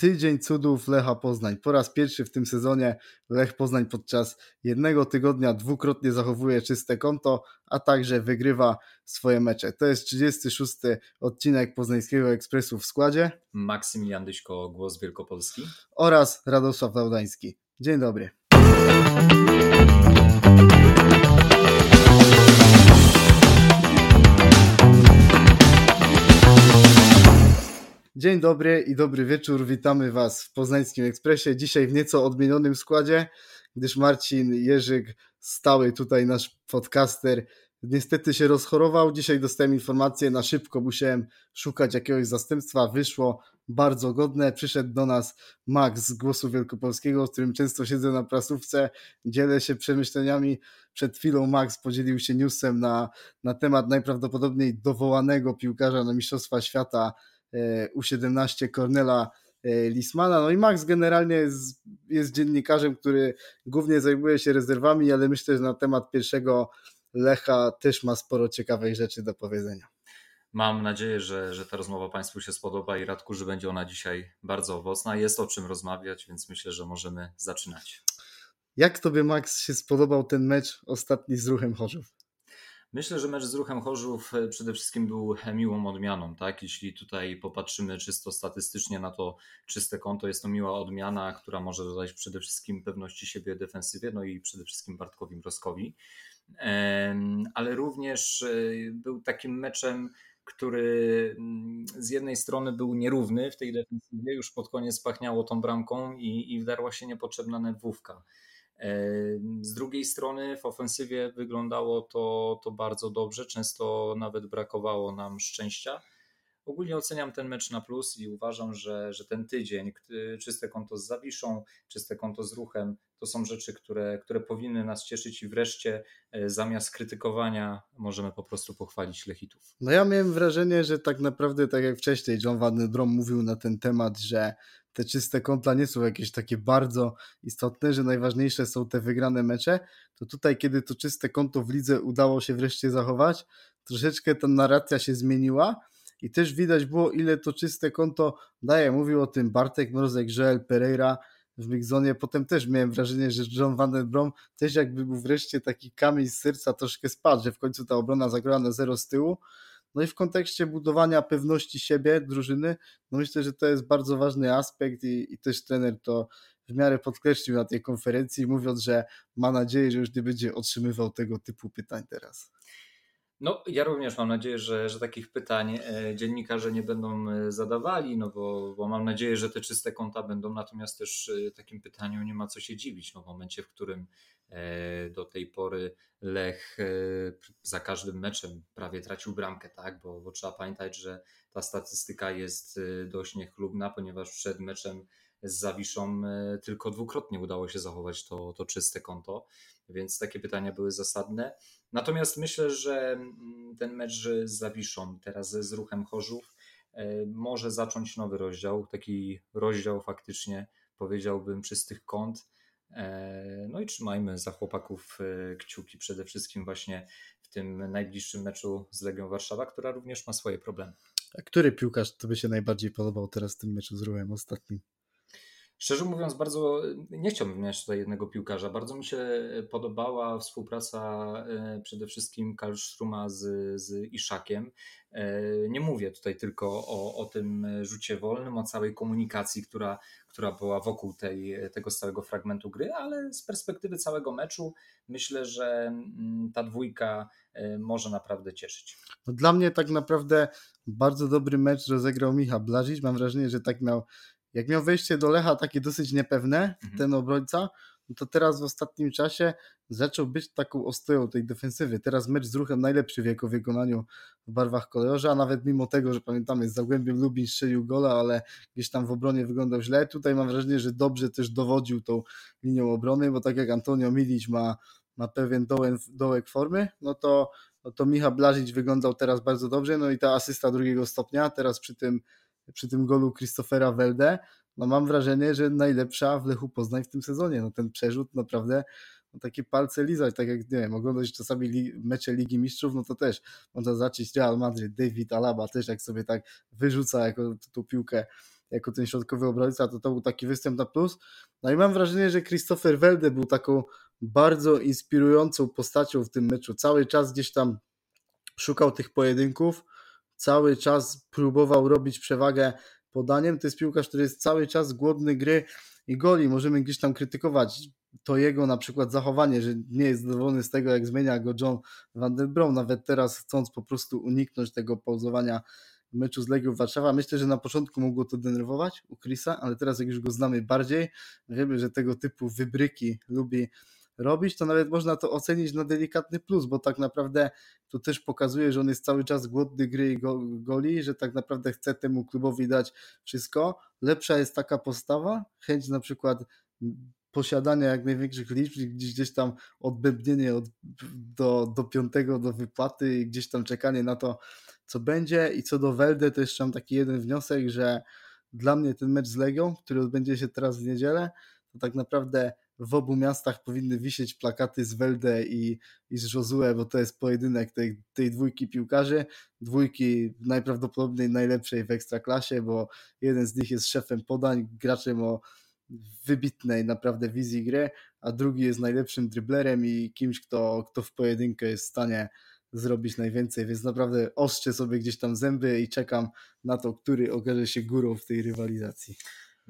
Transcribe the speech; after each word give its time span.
tydzień 0.00 0.38
cudów 0.38 0.88
Lecha 0.88 1.14
Poznań. 1.14 1.56
Po 1.56 1.72
raz 1.72 1.92
pierwszy 1.92 2.24
w 2.24 2.30
tym 2.30 2.46
sezonie 2.46 2.96
Lech 3.30 3.56
Poznań 3.56 3.86
podczas 3.86 4.38
jednego 4.64 5.04
tygodnia 5.04 5.54
dwukrotnie 5.54 6.12
zachowuje 6.12 6.62
czyste 6.62 6.96
konto, 6.96 7.42
a 7.66 7.80
także 7.80 8.20
wygrywa 8.20 8.76
swoje 9.04 9.40
mecze. 9.40 9.72
To 9.72 9.86
jest 9.86 10.06
36. 10.06 10.76
odcinek 11.20 11.74
Poznańskiego 11.74 12.32
Ekspresu 12.32 12.78
w 12.78 12.86
składzie. 12.86 13.30
Maksymilian 13.52 14.24
Dyśko, 14.24 14.68
Głos 14.68 15.00
Wielkopolski. 15.00 15.62
Oraz 15.96 16.42
Radosław 16.46 16.94
Laudański. 16.94 17.58
Dzień 17.80 18.00
dobry. 18.00 18.30
Dzień 28.20 28.40
dobry 28.40 28.84
i 28.86 28.96
dobry 28.96 29.24
wieczór. 29.24 29.66
Witamy 29.66 30.12
Was 30.12 30.42
w 30.42 30.52
Poznańskim 30.52 31.04
Ekspresie. 31.04 31.56
Dzisiaj 31.56 31.86
w 31.86 31.92
nieco 31.92 32.24
odmienionym 32.24 32.74
składzie, 32.74 33.26
gdyż 33.76 33.96
Marcin 33.96 34.54
Jerzyk, 34.54 35.16
stały 35.38 35.92
tutaj 35.92 36.26
nasz 36.26 36.58
podcaster, 36.66 37.46
niestety 37.82 38.34
się 38.34 38.48
rozchorował. 38.48 39.12
Dzisiaj 39.12 39.40
dostałem 39.40 39.74
informację 39.74 40.30
na 40.30 40.42
szybko, 40.42 40.80
musiałem 40.80 41.26
szukać 41.54 41.94
jakiegoś 41.94 42.26
zastępstwa. 42.26 42.88
Wyszło 42.88 43.42
bardzo 43.68 44.14
godne. 44.14 44.52
Przyszedł 44.52 44.92
do 44.92 45.06
nas 45.06 45.34
Max 45.66 46.08
z 46.08 46.12
Głosu 46.12 46.50
Wielkopolskiego, 46.50 47.26
z 47.26 47.30
którym 47.30 47.52
często 47.52 47.86
siedzę 47.86 48.12
na 48.12 48.24
prasówce, 48.24 48.90
dzielę 49.24 49.60
się 49.60 49.76
przemyśleniami. 49.76 50.60
Przed 50.92 51.18
chwilą 51.18 51.46
Max 51.46 51.78
podzielił 51.78 52.18
się 52.18 52.34
newsem 52.34 52.80
na, 52.80 53.08
na 53.44 53.54
temat 53.54 53.88
najprawdopodobniej 53.88 54.74
dowołanego 54.78 55.54
piłkarza 55.54 56.04
na 56.04 56.14
Mistrzostwa 56.14 56.60
Świata 56.60 57.12
U17 57.96 58.70
Cornela 58.70 59.30
e, 59.62 59.90
Lismana. 59.90 60.40
No 60.40 60.50
i 60.50 60.56
Max 60.56 60.84
generalnie 60.84 61.36
jest, 61.36 61.82
jest, 62.08 62.32
dziennikarzem, 62.32 62.96
który 62.96 63.34
głównie 63.66 64.00
zajmuje 64.00 64.38
się 64.38 64.52
rezerwami, 64.52 65.12
ale 65.12 65.28
myślę, 65.28 65.56
że 65.56 65.62
na 65.62 65.74
temat 65.74 66.10
pierwszego 66.10 66.70
Lecha 67.14 67.72
też 67.80 68.04
ma 68.04 68.16
sporo 68.16 68.48
ciekawych 68.48 68.96
rzeczy 68.96 69.22
do 69.22 69.34
powiedzenia. 69.34 69.88
Mam 70.52 70.82
nadzieję, 70.82 71.20
że, 71.20 71.54
że 71.54 71.66
ta 71.66 71.76
rozmowa 71.76 72.08
Państwu 72.08 72.40
się 72.40 72.52
spodoba 72.52 72.98
i 72.98 73.04
Radku, 73.04 73.34
że 73.34 73.44
będzie 73.44 73.68
ona 73.68 73.84
dzisiaj 73.84 74.32
bardzo 74.42 74.78
owocna. 74.78 75.16
Jest 75.16 75.40
o 75.40 75.46
czym 75.46 75.66
rozmawiać, 75.66 76.26
więc 76.28 76.48
myślę, 76.48 76.72
że 76.72 76.86
możemy 76.86 77.32
zaczynać. 77.36 78.04
Jak 78.76 78.98
Tobie, 78.98 79.24
Max, 79.24 79.60
się 79.60 79.74
spodobał 79.74 80.24
ten 80.24 80.46
mecz 80.46 80.80
ostatni 80.86 81.36
z 81.36 81.46
ruchem 81.46 81.74
Chorzów? 81.74 82.19
Myślę, 82.92 83.18
że 83.18 83.28
mecz 83.28 83.44
z 83.44 83.54
ruchem 83.54 83.80
Chorzów 83.80 84.34
e, 84.34 84.48
przede 84.48 84.72
wszystkim 84.72 85.06
był 85.06 85.36
miłą 85.54 85.86
odmianą. 85.86 86.34
Tak? 86.36 86.62
Jeśli 86.62 86.94
tutaj 86.94 87.36
popatrzymy 87.36 87.98
czysto 87.98 88.32
statystycznie 88.32 88.98
na 88.98 89.10
to 89.10 89.36
czyste 89.66 89.98
konto, 89.98 90.28
jest 90.28 90.42
to 90.42 90.48
miła 90.48 90.78
odmiana, 90.78 91.32
która 91.32 91.60
może 91.60 91.84
dodać 91.84 92.12
przede 92.12 92.40
wszystkim 92.40 92.82
pewności 92.82 93.26
siebie 93.26 93.56
defensywie, 93.56 94.10
no 94.14 94.24
i 94.24 94.40
przede 94.40 94.64
wszystkim 94.64 94.96
Bartkowi 94.96 95.36
Mrozkowi. 95.36 95.94
Ale 97.54 97.74
również 97.74 98.42
e, 98.42 98.48
był 98.92 99.20
takim 99.20 99.58
meczem, 99.58 100.10
który 100.44 101.34
mm, 101.38 101.84
z 101.88 102.10
jednej 102.10 102.36
strony 102.36 102.72
był 102.72 102.94
nierówny 102.94 103.50
w 103.50 103.56
tej 103.56 103.72
defensywie, 103.72 104.34
już 104.34 104.50
pod 104.50 104.68
koniec 104.68 105.00
pachniało 105.00 105.44
tą 105.44 105.60
bramką 105.60 106.16
i, 106.16 106.54
i 106.54 106.60
wdarła 106.60 106.92
się 106.92 107.06
niepotrzebna 107.06 107.58
nerwówka. 107.58 108.22
Z 109.60 109.74
drugiej 109.74 110.04
strony 110.04 110.56
w 110.56 110.66
ofensywie 110.66 111.32
wyglądało 111.32 112.02
to, 112.02 112.60
to 112.64 112.70
bardzo 112.70 113.10
dobrze, 113.10 113.46
często 113.46 114.14
nawet 114.18 114.46
brakowało 114.46 115.12
nam 115.16 115.40
szczęścia. 115.40 116.00
Ogólnie 116.66 116.96
oceniam 116.96 117.32
ten 117.32 117.48
mecz 117.48 117.70
na 117.70 117.80
plus 117.80 118.18
i 118.18 118.28
uważam, 118.28 118.74
że, 118.74 119.12
że 119.12 119.24
ten 119.24 119.46
tydzień, 119.46 119.92
czyste 120.40 120.68
konto 120.68 120.96
z 120.96 121.06
Zawiszą, 121.06 121.64
czyste 121.88 122.16
konto 122.16 122.44
z 122.44 122.52
ruchem, 122.52 122.96
to 123.18 123.26
są 123.26 123.44
rzeczy, 123.44 123.74
które, 123.74 124.18
które 124.18 124.40
powinny 124.40 124.84
nas 124.84 125.04
cieszyć 125.04 125.42
i 125.42 125.48
wreszcie 125.48 126.04
e, 126.32 126.50
zamiast 126.50 126.90
krytykowania 126.90 127.82
możemy 127.98 128.32
po 128.32 128.44
prostu 128.44 128.74
pochwalić 128.74 129.26
Lechitów. 129.26 129.62
No 129.80 129.90
ja 129.90 130.04
miałem 130.04 130.32
wrażenie, 130.32 130.84
że 130.84 130.98
tak 130.98 131.20
naprawdę, 131.20 131.68
tak 131.68 131.84
jak 131.84 131.98
wcześniej 131.98 132.38
John 132.44 132.58
Van 132.58 132.90
Drom 132.90 133.08
mówił 133.08 133.42
na 133.42 133.56
ten 133.56 133.78
temat, 133.78 134.18
że 134.18 134.54
te 134.92 135.04
czyste 135.04 135.40
konta 135.40 135.74
nie 135.74 135.86
są 135.86 136.02
jakieś 136.02 136.30
takie 136.30 136.58
bardzo 136.58 137.14
istotne, 137.42 137.92
że 137.92 138.02
najważniejsze 138.02 138.66
są 138.66 138.88
te 138.88 139.00
wygrane 139.00 139.42
mecze, 139.42 139.80
to 140.14 140.26
tutaj, 140.26 140.56
kiedy 140.56 140.82
to 140.82 140.94
czyste 140.94 141.28
konto 141.28 141.62
w 141.62 141.70
lidze 141.70 142.00
udało 142.00 142.40
się 142.40 142.54
wreszcie 142.54 142.90
zachować, 142.90 143.46
troszeczkę 143.84 144.34
ta 144.34 144.48
narracja 144.48 144.98
się 144.98 145.14
zmieniła 145.14 145.80
i 146.22 146.30
też 146.30 146.54
widać 146.54 146.84
było, 146.84 147.10
ile 147.10 147.38
to 147.38 147.52
czyste 147.52 147.90
konto 147.90 148.38
daje. 148.62 148.92
Mówił 148.92 149.22
o 149.22 149.26
tym 149.26 149.50
Bartek 149.50 149.92
Mrozek, 149.92 150.36
Joel 150.36 150.64
Pereira 150.64 151.18
w 151.58 151.68
Migzonie. 151.68 152.14
Potem 152.14 152.46
też 152.46 152.66
miałem 152.66 152.92
wrażenie, 152.92 153.30
że 153.30 153.42
John 153.52 153.76
Van 153.76 153.90
den 153.90 154.10
Brom 154.10 154.32
też 154.56 154.74
jakby 154.74 155.04
był 155.04 155.20
wreszcie 155.20 155.60
taki 155.60 155.92
kamień 155.92 156.28
z 156.28 156.38
serca 156.38 156.72
troszkę 156.72 157.08
spadł, 157.08 157.44
że 157.44 157.52
w 157.52 157.58
końcu 157.58 157.84
ta 157.84 157.94
obrona 157.94 158.28
zagrała 158.28 158.58
na 158.58 158.72
zero 158.72 158.96
z 158.96 159.08
tyłu. 159.08 159.38
No 159.94 160.02
i 160.02 160.06
w 160.06 160.14
kontekście 160.14 160.66
budowania 160.66 161.22
pewności 161.22 161.80
siebie 161.80 162.20
drużyny, 162.20 162.76
no 163.12 163.18
myślę, 163.18 163.42
że 163.42 163.52
to 163.52 163.66
jest 163.66 163.86
bardzo 163.86 164.16
ważny 164.16 164.54
aspekt 164.54 165.04
i, 165.04 165.34
i 165.34 165.38
też 165.38 165.64
trener 165.64 166.00
to 166.02 166.28
w 166.68 166.74
miarę 166.74 166.98
podkreślił 166.98 167.56
na 167.56 167.64
tej 167.64 167.82
konferencji, 167.82 168.46
mówiąc, 168.46 168.80
że 168.80 169.04
ma 169.36 169.52
nadzieję, 169.52 169.90
że 169.90 169.98
już 169.98 170.14
nie 170.14 170.22
będzie 170.22 170.54
otrzymywał 170.54 171.10
tego 171.10 171.38
typu 171.38 171.70
pytań 171.70 172.02
teraz. 172.10 172.52
No, 173.40 173.62
ja 173.66 173.84
również 173.84 174.18
mam 174.18 174.28
nadzieję, 174.28 174.58
że, 174.58 174.88
że 174.88 175.00
takich 175.00 175.32
pytań 175.32 175.78
e, 175.82 176.14
dziennikarze 176.16 176.72
nie 176.72 176.82
będą 176.82 177.30
e, 177.30 177.52
zadawali, 177.52 178.18
no 178.18 178.30
bo, 178.30 178.74
bo 178.76 178.88
mam 178.88 179.04
nadzieję, 179.04 179.36
że 179.36 179.50
te 179.50 179.60
czyste 179.60 179.92
konta 179.92 180.22
będą, 180.22 180.54
natomiast 180.54 180.98
też 180.98 181.32
e, 181.46 181.50
takim 181.50 181.80
pytaniu 181.80 182.22
nie 182.22 182.34
ma 182.34 182.46
co 182.46 182.60
się 182.60 182.76
dziwić, 182.76 183.14
no 183.14 183.22
w 183.22 183.26
momencie, 183.26 183.62
w 183.62 183.68
którym 183.68 184.06
do 185.10 185.24
tej 185.24 185.46
pory 185.46 185.94
Lech 186.20 186.76
za 187.62 187.80
każdym 187.80 188.18
meczem 188.18 188.62
prawie 188.74 189.00
tracił 189.00 189.34
bramkę, 189.34 189.68
tak, 189.68 190.00
bo, 190.00 190.20
bo 190.20 190.32
trzeba 190.32 190.52
pamiętać, 190.52 190.96
że 190.96 191.22
ta 191.50 191.62
statystyka 191.62 192.30
jest 192.30 192.80
dość 193.06 193.34
niechlubna, 193.34 193.90
ponieważ 193.90 194.30
przed 194.30 194.60
meczem 194.60 195.06
z 195.42 195.58
Zawiszą 195.58 196.22
tylko 196.62 196.90
dwukrotnie 196.90 197.40
udało 197.40 197.68
się 197.68 197.78
zachować 197.78 198.26
to, 198.28 198.52
to 198.52 198.64
czyste 198.64 199.00
konto, 199.00 199.46
więc 199.92 200.18
takie 200.18 200.40
pytania 200.40 200.72
były 200.72 200.90
zasadne. 200.90 201.52
Natomiast 201.92 202.36
myślę, 202.36 202.70
że 202.70 203.12
mm, 203.12 203.76
ten 203.78 203.94
mecz 203.94 204.28
z 204.44 204.50
Zawiszą, 204.50 205.18
teraz 205.24 205.50
z 205.50 205.72
ruchem 205.72 206.04
Chorzów, 206.04 206.54
e, 206.92 207.26
może 207.26 207.70
zacząć 207.70 208.16
nowy 208.16 208.38
rozdział, 208.38 208.86
taki 208.86 209.40
rozdział 209.54 210.00
faktycznie 210.00 210.66
powiedziałbym 210.96 211.62
czystych 211.62 212.04
kąt. 212.04 212.48
E, 212.90 213.66
no 213.70 213.80
i 213.80 213.86
trzymajmy 213.86 214.38
za 214.38 214.50
chłopaków 214.50 215.18
e, 215.52 215.56
kciuki 215.56 215.98
przede 215.98 216.24
wszystkim 216.24 216.64
właśnie 216.64 217.08
w 217.42 217.48
tym 217.48 217.90
najbliższym 217.90 218.42
meczu 218.42 218.88
z 218.90 219.02
Legią 219.02 219.28
Warszawa, 219.28 219.66
która 219.66 219.90
również 219.90 220.26
ma 220.26 220.32
swoje 220.32 220.58
problemy. 220.58 220.92
A 221.38 221.42
który 221.42 221.72
piłkarz 221.72 222.16
to 222.16 222.28
by 222.28 222.36
się 222.36 222.48
najbardziej 222.48 222.90
podobał 222.90 223.28
teraz 223.28 223.56
w 223.56 223.58
tym 223.58 223.72
meczu 223.72 223.96
z 223.96 224.02
Ruchem 224.02 224.32
ostatnim? 224.32 224.80
Szczerze 225.82 226.04
mówiąc, 226.04 226.34
bardzo 226.34 226.82
nie 227.10 227.30
chciałbym 227.30 227.60
mieć 227.60 227.80
tutaj 227.80 227.98
jednego 227.98 228.26
piłkarza. 228.26 228.70
Bardzo 228.70 228.96
mi 228.96 229.04
się 229.04 229.28
podobała 229.70 230.38
współpraca 230.38 231.32
e, 231.48 231.80
przede 231.84 232.06
wszystkim 232.06 232.56
Karlstruma 232.56 233.28
z, 233.28 233.40
z 233.82 234.12
Iszakiem. 234.12 234.70
E, 235.12 235.42
nie 235.68 235.80
mówię 235.80 236.10
tutaj 236.10 236.36
tylko 236.36 236.86
o, 236.86 237.16
o 237.16 237.24
tym 237.24 237.66
rzucie 237.84 238.16
wolnym, 238.16 238.58
o 238.58 238.62
całej 238.62 238.94
komunikacji, 238.94 239.62
która, 239.62 239.98
która 240.28 240.52
była 240.52 240.80
wokół 240.80 241.14
tej, 241.14 241.56
tego 241.72 241.90
całego 241.90 242.22
fragmentu 242.22 242.70
gry, 242.70 242.92
ale 242.92 243.32
z 243.32 243.42
perspektywy 243.42 243.96
całego 243.96 244.32
meczu 244.32 244.74
myślę, 245.08 245.44
że 245.44 245.86
mm, 245.86 246.50
ta 246.54 246.62
dwójka 246.64 247.28
e, 247.52 247.78
może 247.78 248.10
naprawdę 248.10 248.52
cieszyć. 248.52 248.98
No 249.26 249.32
dla 249.32 249.52
mnie 249.52 249.70
tak 249.70 249.90
naprawdę 249.90 250.48
bardzo 250.86 251.28
dobry 251.28 251.58
mecz 251.58 251.88
rozegrał 251.88 252.32
Michał 252.32 252.60
Blażyć. 252.60 253.02
Mam 253.02 253.16
wrażenie, 253.16 253.50
że 253.50 253.60
tak 253.60 253.80
miał 253.80 254.02
jak 254.54 254.68
miał 254.68 254.82
wejście 254.82 255.18
do 255.18 255.30
Lecha 255.30 255.56
takie 255.56 255.80
dosyć 255.80 256.12
niepewne, 256.12 256.74
mhm. 256.82 256.98
ten 256.98 257.14
obrońca, 257.14 257.68
no 258.10 258.14
to 258.14 258.26
teraz 258.26 258.60
w 258.60 258.62
ostatnim 258.62 259.10
czasie 259.10 259.54
zaczął 259.88 260.26
być 260.26 260.52
taką 260.52 260.84
ostoją 260.84 261.28
tej 261.28 261.44
defensywy. 261.44 262.00
Teraz 262.00 262.28
mecz 262.28 262.46
z 262.46 262.54
ruchem 262.54 262.80
najlepszy 262.80 263.22
w 263.22 263.26
jego 263.26 263.48
wykonaniu 263.48 264.04
w 264.46 264.52
barwach 264.52 264.88
kolorze, 264.88 265.30
a 265.30 265.34
nawet 265.34 265.64
mimo 265.64 265.86
tego, 265.86 266.14
że 266.14 266.20
pamiętamy, 266.20 266.68
z 266.68 266.74
Zagłębiem 266.74 267.20
Lubin 267.20 267.46
strzelił 267.46 267.84
gola, 267.84 268.14
ale 268.14 268.42
gdzieś 268.74 268.90
tam 268.90 269.06
w 269.06 269.10
obronie 269.10 269.46
wyglądał 269.46 269.82
źle. 269.82 270.06
Tutaj 270.06 270.34
mam 270.34 270.48
wrażenie, 270.48 270.80
że 270.80 270.92
dobrze 270.92 271.30
też 271.30 271.50
dowodził 271.50 272.00
tą 272.00 272.22
linią 272.62 272.92
obrony, 272.92 273.30
bo 273.30 273.40
tak 273.40 273.56
jak 273.56 273.70
Antonio 273.70 274.10
Milić 274.10 274.48
ma, 274.48 274.76
ma 275.16 275.28
pewien 275.28 275.66
dołek, 275.66 275.94
dołek 276.08 276.48
formy, 276.48 276.88
no 277.00 277.14
to, 277.14 277.50
no 277.84 277.92
to 277.92 278.06
Michał 278.06 278.32
Blażyć 278.32 278.72
wyglądał 278.72 279.14
teraz 279.14 279.40
bardzo 279.40 279.68
dobrze, 279.68 279.98
no 279.98 280.10
i 280.10 280.18
ta 280.18 280.34
asysta 280.34 280.70
drugiego 280.70 281.06
stopnia, 281.06 281.50
teraz 281.50 281.80
przy 281.80 281.94
tym 281.94 282.20
przy 282.72 282.88
tym 282.88 283.06
golu 283.06 283.32
Christophera 283.32 283.92
Welde, 283.92 284.38
no 284.76 284.86
mam 284.86 285.06
wrażenie, 285.06 285.54
że 285.54 285.70
najlepsza 285.70 286.38
w 286.38 286.46
Lechu 286.46 286.68
Poznań 286.68 287.04
w 287.04 287.08
tym 287.08 287.22
sezonie. 287.22 287.62
No 287.62 287.70
ten 287.70 287.90
przerzut 287.90 288.34
naprawdę 288.34 288.84
no 289.34 289.40
takie 289.40 289.64
palce 289.64 290.04
lizać, 290.04 290.34
tak 290.34 290.48
jak 290.48 290.58
nie 290.58 290.78
wiem, 290.78 290.94
oglądać 290.94 291.32
czasami 291.32 291.68
li, 291.68 291.92
mecze 292.04 292.34
Ligi 292.34 292.58
Mistrzów, 292.58 292.94
no 292.94 293.04
to 293.04 293.14
też 293.14 293.42
można 293.74 293.94
zacząć 293.94 294.36
Real 294.36 294.58
Madrid, 294.58 294.94
David 294.94 295.32
Alaba 295.32 295.68
też 295.68 295.88
jak 295.88 296.02
sobie 296.02 296.24
tak 296.24 296.42
wyrzuca 296.72 297.26
jako 297.26 297.54
tą 297.72 297.84
piłkę 297.84 298.26
jako 298.70 298.92
ten 298.92 299.06
środkowy 299.06 299.46
obrońca, 299.46 299.88
to 299.88 300.00
to 300.00 300.10
był 300.10 300.20
taki 300.20 300.46
występ 300.46 300.78
na 300.78 300.86
plus. 300.86 301.18
No 301.62 301.70
i 301.70 301.76
mam 301.76 301.92
wrażenie, 301.92 302.30
że 302.30 302.42
Christopher 302.42 302.98
Welde 302.98 303.30
był 303.30 303.44
taką 303.44 303.82
bardzo 304.20 304.78
inspirującą 304.78 305.68
postacią 305.68 306.24
w 306.24 306.30
tym 306.30 306.44
meczu. 306.44 306.74
Cały 306.74 307.06
czas 307.06 307.32
gdzieś 307.32 307.52
tam 307.52 307.78
szukał 308.56 308.92
tych 308.92 309.12
pojedynków, 309.12 309.84
cały 310.40 310.76
czas 310.76 311.26
próbował 311.30 311.88
robić 311.88 312.18
przewagę 312.18 312.72
podaniem. 313.12 313.58
To 313.58 313.66
jest 313.66 313.78
piłkarz, 313.78 314.08
który 314.08 314.22
jest 314.22 314.42
cały 314.42 314.66
czas 314.66 314.92
głodny 314.92 315.36
gry 315.36 315.64
i 316.06 316.16
goli. 316.16 316.48
Możemy 316.48 316.82
gdzieś 316.82 316.98
tam 316.98 317.14
krytykować 317.14 317.88
to 318.24 318.36
jego 318.36 318.66
na 318.66 318.76
przykład 318.76 319.12
zachowanie, 319.12 319.62
że 319.62 319.74
nie 319.90 320.04
jest 320.04 320.22
zadowolony 320.22 320.62
z 320.62 320.70
tego, 320.70 320.90
jak 320.90 321.06
zmienia 321.06 321.38
go 321.38 321.54
John 321.60 321.78
Van 322.14 322.36
der 322.36 322.48
Brom, 322.48 322.74
nawet 322.74 323.06
teraz 323.06 323.38
chcąc 323.38 323.70
po 323.70 323.82
prostu 323.82 324.18
uniknąć 324.18 324.72
tego 324.72 324.96
pauzowania 324.96 325.60
meczu 326.12 326.42
z 326.42 326.48
Legią 326.48 326.74
Warszawa. 326.74 327.12
Myślę, 327.12 327.38
że 327.38 327.46
na 327.46 327.58
początku 327.58 328.00
mogło 328.00 328.24
to 328.24 328.36
denerwować 328.36 329.02
u 329.08 329.16
Chrisa, 329.16 329.60
ale 329.60 329.76
teraz 329.76 329.98
jak 329.98 330.08
już 330.08 330.20
go 330.20 330.30
znamy 330.30 330.62
bardziej, 330.62 331.08
wiemy, 331.48 331.78
że 331.78 331.90
tego 331.90 332.14
typu 332.14 332.48
wybryki 332.48 333.18
lubi 333.28 333.68
robić, 334.20 334.56
to 334.56 334.66
nawet 334.66 334.90
można 334.90 335.16
to 335.16 335.30
ocenić 335.30 335.72
na 335.72 335.84
delikatny 335.84 336.40
plus, 336.40 336.66
bo 336.66 336.78
tak 336.78 336.98
naprawdę 336.98 337.50
to 337.88 337.98
też 337.98 338.20
pokazuje, 338.20 338.72
że 338.72 338.80
on 338.80 338.88
jest 338.88 339.04
cały 339.04 339.24
czas 339.24 339.46
głodny 339.46 339.88
gry 339.88 340.12
i 340.12 340.18
goli, 340.62 341.02
że 341.02 341.14
tak 341.14 341.34
naprawdę 341.34 341.72
chce 341.72 341.94
temu 341.94 342.24
klubowi 342.24 342.68
dać 342.68 342.92
wszystko. 343.24 343.78
Lepsza 344.02 344.38
jest 344.38 344.54
taka 344.54 344.78
postawa, 344.78 345.44
chęć 345.60 345.88
na 345.88 346.00
przykład 346.00 346.44
posiadania 347.32 347.88
jak 347.88 348.04
największych 348.04 348.50
liczb, 348.50 348.72
gdzieś, 348.72 349.12
gdzieś 349.12 349.34
tam 349.34 349.52
odbębnienie 349.80 350.54
od, 350.54 350.64
do, 351.14 351.72
do 351.76 351.84
piątego 351.84 352.38
do 352.38 352.52
wypłaty 352.52 353.18
i 353.18 353.26
gdzieś 353.26 353.48
tam 353.48 353.64
czekanie 353.64 354.02
na 354.02 354.16
to, 354.16 354.38
co 354.86 355.00
będzie. 355.00 355.52
I 355.54 355.62
co 355.62 355.78
do 355.78 355.92
Welde, 355.92 356.30
to 356.30 356.40
jeszcze 356.40 356.64
mam 356.64 356.72
taki 356.72 356.94
jeden 356.94 357.20
wniosek, 357.20 357.68
że 357.68 358.02
dla 358.52 358.76
mnie 358.76 358.94
ten 358.94 359.12
mecz 359.12 359.26
z 359.26 359.36
Legią, 359.36 359.74
który 359.76 360.00
odbędzie 360.00 360.36
się 360.36 360.48
teraz 360.48 360.78
w 360.78 360.86
niedzielę, 360.86 361.30
to 361.72 361.78
tak 361.78 361.94
naprawdę 361.94 362.52
w 362.80 362.94
obu 362.94 363.16
miastach 363.16 363.64
powinny 363.64 363.98
wisieć 363.98 364.34
plakaty 364.34 364.84
z 364.84 364.94
Welde 364.94 365.44
i, 365.44 365.78
i 366.10 366.18
z 366.18 366.34
Josue, 366.34 366.74
bo 366.76 366.84
to 366.84 366.98
jest 366.98 367.20
pojedynek 367.20 367.72
tej, 367.72 368.02
tej 368.12 368.30
dwójki 368.30 368.68
piłkarzy, 368.68 369.26
dwójki 369.60 370.34
najprawdopodobniej 370.40 371.30
najlepszej 371.30 371.84
w 371.84 371.90
ekstraklasie, 371.90 372.62
bo 372.62 372.88
jeden 373.20 373.46
z 373.46 373.56
nich 373.56 373.70
jest 373.70 373.86
szefem 373.86 374.24
podań, 374.24 374.68
graczem 374.80 375.22
o 375.22 375.40
wybitnej 376.24 376.84
naprawdę 376.84 377.28
wizji 377.28 377.64
gry, 377.64 377.90
a 378.20 378.32
drugi 378.32 378.62
jest 378.62 378.80
najlepszym 378.80 379.28
driblerem 379.28 379.86
i 379.86 380.12
kimś, 380.14 380.40
kto, 380.40 380.84
kto 380.90 381.02
w 381.02 381.12
pojedynkę 381.12 381.66
jest 381.66 381.84
w 381.84 381.88
stanie 381.88 382.28
zrobić 382.72 383.16
najwięcej, 383.16 383.66
więc 383.66 383.84
naprawdę 383.84 384.34
oszczę 384.34 384.72
sobie 384.72 384.98
gdzieś 384.98 385.18
tam 385.18 385.36
zęby 385.36 385.80
i 385.80 385.88
czekam 385.88 386.28
na 386.64 386.76
to, 386.78 386.94
który 386.94 387.32
okaże 387.32 387.66
się 387.66 387.82
górą 387.82 388.16
w 388.16 388.26
tej 388.26 388.42
rywalizacji. 388.42 389.16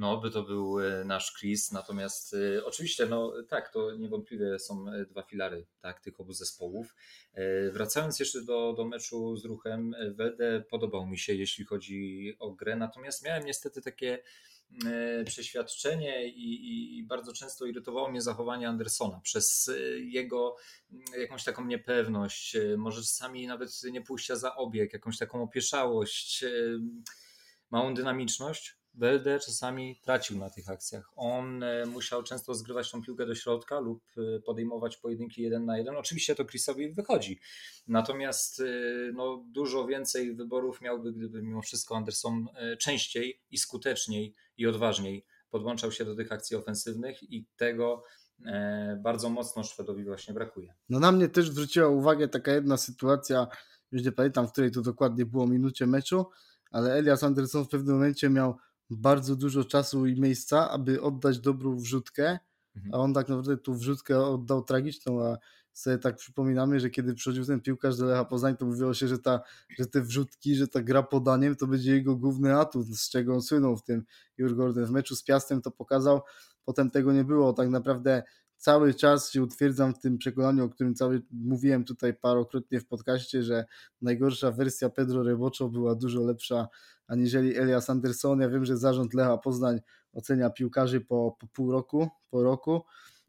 No, 0.00 0.16
by 0.16 0.30
to 0.30 0.42
był 0.42 0.80
e, 0.80 1.04
nasz 1.04 1.32
Chris, 1.38 1.72
natomiast 1.72 2.32
y, 2.32 2.64
oczywiście, 2.64 3.06
no 3.06 3.32
tak, 3.48 3.72
to 3.72 3.96
niewątpliwie 3.96 4.58
są 4.58 4.88
e, 4.88 5.06
dwa 5.06 5.22
filary 5.22 5.66
tak, 5.80 6.00
tych 6.00 6.20
obu 6.20 6.32
zespołów. 6.32 6.94
E, 7.34 7.70
wracając 7.70 8.20
jeszcze 8.20 8.44
do, 8.44 8.72
do 8.72 8.84
meczu 8.84 9.36
z 9.36 9.44
ruchem, 9.44 9.94
Welde 10.14 10.64
podobał 10.70 11.06
mi 11.06 11.18
się, 11.18 11.34
jeśli 11.34 11.64
chodzi 11.64 12.36
o 12.38 12.50
grę, 12.50 12.76
natomiast 12.76 13.24
miałem 13.24 13.44
niestety 13.44 13.82
takie 13.82 14.22
przeświadczenie 15.26 16.28
i, 16.28 16.98
i, 16.98 17.04
bardzo 17.04 17.32
często 17.32 17.66
irytowało 17.66 18.10
mnie 18.10 18.22
zachowanie 18.22 18.68
Andersona 18.68 19.20
przez 19.20 19.70
jego 19.96 20.56
jakąś 21.18 21.44
taką 21.44 21.64
niepewność, 21.64 22.56
może 22.76 23.00
czasami 23.00 23.46
nawet 23.46 23.70
nie 23.92 24.02
pójścia 24.02 24.36
za 24.36 24.56
obieg, 24.56 24.92
jakąś 24.92 25.18
taką 25.18 25.42
opieszałość, 25.42 26.44
małą 27.70 27.94
dynamiczność 27.94 28.79
Welde 29.00 29.38
czasami 29.38 30.00
tracił 30.02 30.38
na 30.38 30.50
tych 30.50 30.68
akcjach. 30.68 31.10
On 31.16 31.62
e, 31.62 31.86
musiał 31.86 32.22
często 32.22 32.54
zgrywać 32.54 32.90
tą 32.90 33.02
piłkę 33.02 33.26
do 33.26 33.34
środka 33.34 33.80
lub 33.80 34.02
e, 34.16 34.40
podejmować 34.40 34.96
pojedynki 34.96 35.42
jeden 35.42 35.64
na 35.64 35.78
jeden. 35.78 35.96
Oczywiście 35.96 36.34
to 36.34 36.44
Chrisowi 36.44 36.92
wychodzi. 36.92 37.40
Natomiast 37.88 38.60
e, 38.60 38.64
no, 39.12 39.44
dużo 39.46 39.86
więcej 39.86 40.34
wyborów 40.34 40.80
miałby, 40.80 41.12
gdyby 41.12 41.42
mimo 41.42 41.62
wszystko 41.62 41.96
Anderson 41.96 42.46
częściej 42.78 43.40
i 43.50 43.58
skuteczniej 43.58 44.34
i 44.56 44.66
odważniej 44.66 45.26
podłączał 45.50 45.92
się 45.92 46.04
do 46.04 46.16
tych 46.16 46.32
akcji 46.32 46.56
ofensywnych 46.56 47.22
i 47.22 47.46
tego 47.56 48.04
bardzo 49.02 49.28
mocno 49.28 49.62
Szwedowi 49.62 50.04
właśnie 50.04 50.34
brakuje. 50.34 50.74
No 50.88 51.00
na 51.00 51.12
mnie 51.12 51.28
też 51.28 51.50
zwróciła 51.50 51.88
uwagę 51.88 52.28
taka 52.28 52.52
jedna 52.52 52.76
sytuacja, 52.76 53.46
już 53.92 54.04
nie 54.04 54.12
pamiętam, 54.12 54.48
w 54.48 54.52
której 54.52 54.70
to 54.70 54.82
dokładnie 54.82 55.26
było 55.26 55.46
minucie 55.46 55.86
meczu, 55.86 56.26
ale 56.70 56.94
Elias 56.94 57.22
Anderson 57.22 57.64
w 57.64 57.68
pewnym 57.68 57.94
momencie 57.94 58.30
miał 58.30 58.56
bardzo 58.90 59.36
dużo 59.36 59.64
czasu 59.64 60.06
i 60.06 60.20
miejsca, 60.20 60.70
aby 60.70 61.02
oddać 61.02 61.38
dobrą 61.38 61.76
wrzutkę, 61.76 62.38
mhm. 62.76 62.94
a 62.94 62.98
on 62.98 63.14
tak 63.14 63.28
naprawdę 63.28 63.56
tu 63.56 63.74
wrzutkę 63.74 64.20
oddał 64.20 64.62
tragiczną, 64.62 65.24
a 65.24 65.38
sobie 65.72 65.98
tak 65.98 66.16
przypominamy, 66.16 66.80
że 66.80 66.90
kiedy 66.90 67.14
przychodził 67.14 67.44
ten 67.44 67.60
piłkarz 67.60 67.96
do 67.96 68.04
Lecha 68.04 68.24
Poznań, 68.24 68.56
to 68.56 68.66
mówiło 68.66 68.94
się, 68.94 69.08
że, 69.08 69.18
ta, 69.18 69.40
że 69.78 69.86
te 69.86 70.02
wrzutki, 70.02 70.54
że 70.54 70.68
ta 70.68 70.82
gra 70.82 71.02
podaniem 71.02 71.56
to 71.56 71.66
będzie 71.66 71.94
jego 71.94 72.16
główny 72.16 72.56
atut, 72.56 72.86
z 72.86 73.10
czego 73.10 73.34
on 73.34 73.42
słynął 73.42 73.76
w 73.76 73.82
tym 73.82 74.04
Jurgorden. 74.38 74.86
W 74.86 74.90
meczu 74.90 75.16
z 75.16 75.22
Piastem 75.22 75.62
to 75.62 75.70
pokazał, 75.70 76.20
potem 76.64 76.90
tego 76.90 77.12
nie 77.12 77.24
było. 77.24 77.52
Tak 77.52 77.68
naprawdę 77.68 78.22
cały 78.60 78.94
czas 78.94 79.30
się 79.30 79.42
utwierdzam 79.42 79.94
w 79.94 79.98
tym 79.98 80.18
przekonaniu, 80.18 80.64
o 80.64 80.68
którym 80.68 80.94
cały 80.94 81.22
mówiłem 81.30 81.84
tutaj 81.84 82.14
parokrotnie 82.14 82.80
w 82.80 82.86
podcaście, 82.86 83.42
że 83.42 83.64
najgorsza 84.02 84.52
wersja 84.52 84.90
Pedro 84.90 85.22
Reboczo 85.22 85.68
była 85.68 85.94
dużo 85.94 86.20
lepsza 86.20 86.68
aniżeli 87.06 87.56
Elias 87.56 87.90
Anderson. 87.90 88.40
Ja 88.40 88.48
wiem, 88.48 88.64
że 88.64 88.76
zarząd 88.76 89.14
Lecha 89.14 89.38
Poznań 89.38 89.80
ocenia 90.12 90.50
piłkarzy 90.50 91.00
po, 91.00 91.36
po 91.40 91.46
pół 91.46 91.72
roku, 91.72 92.08
po 92.30 92.42
roku, 92.42 92.82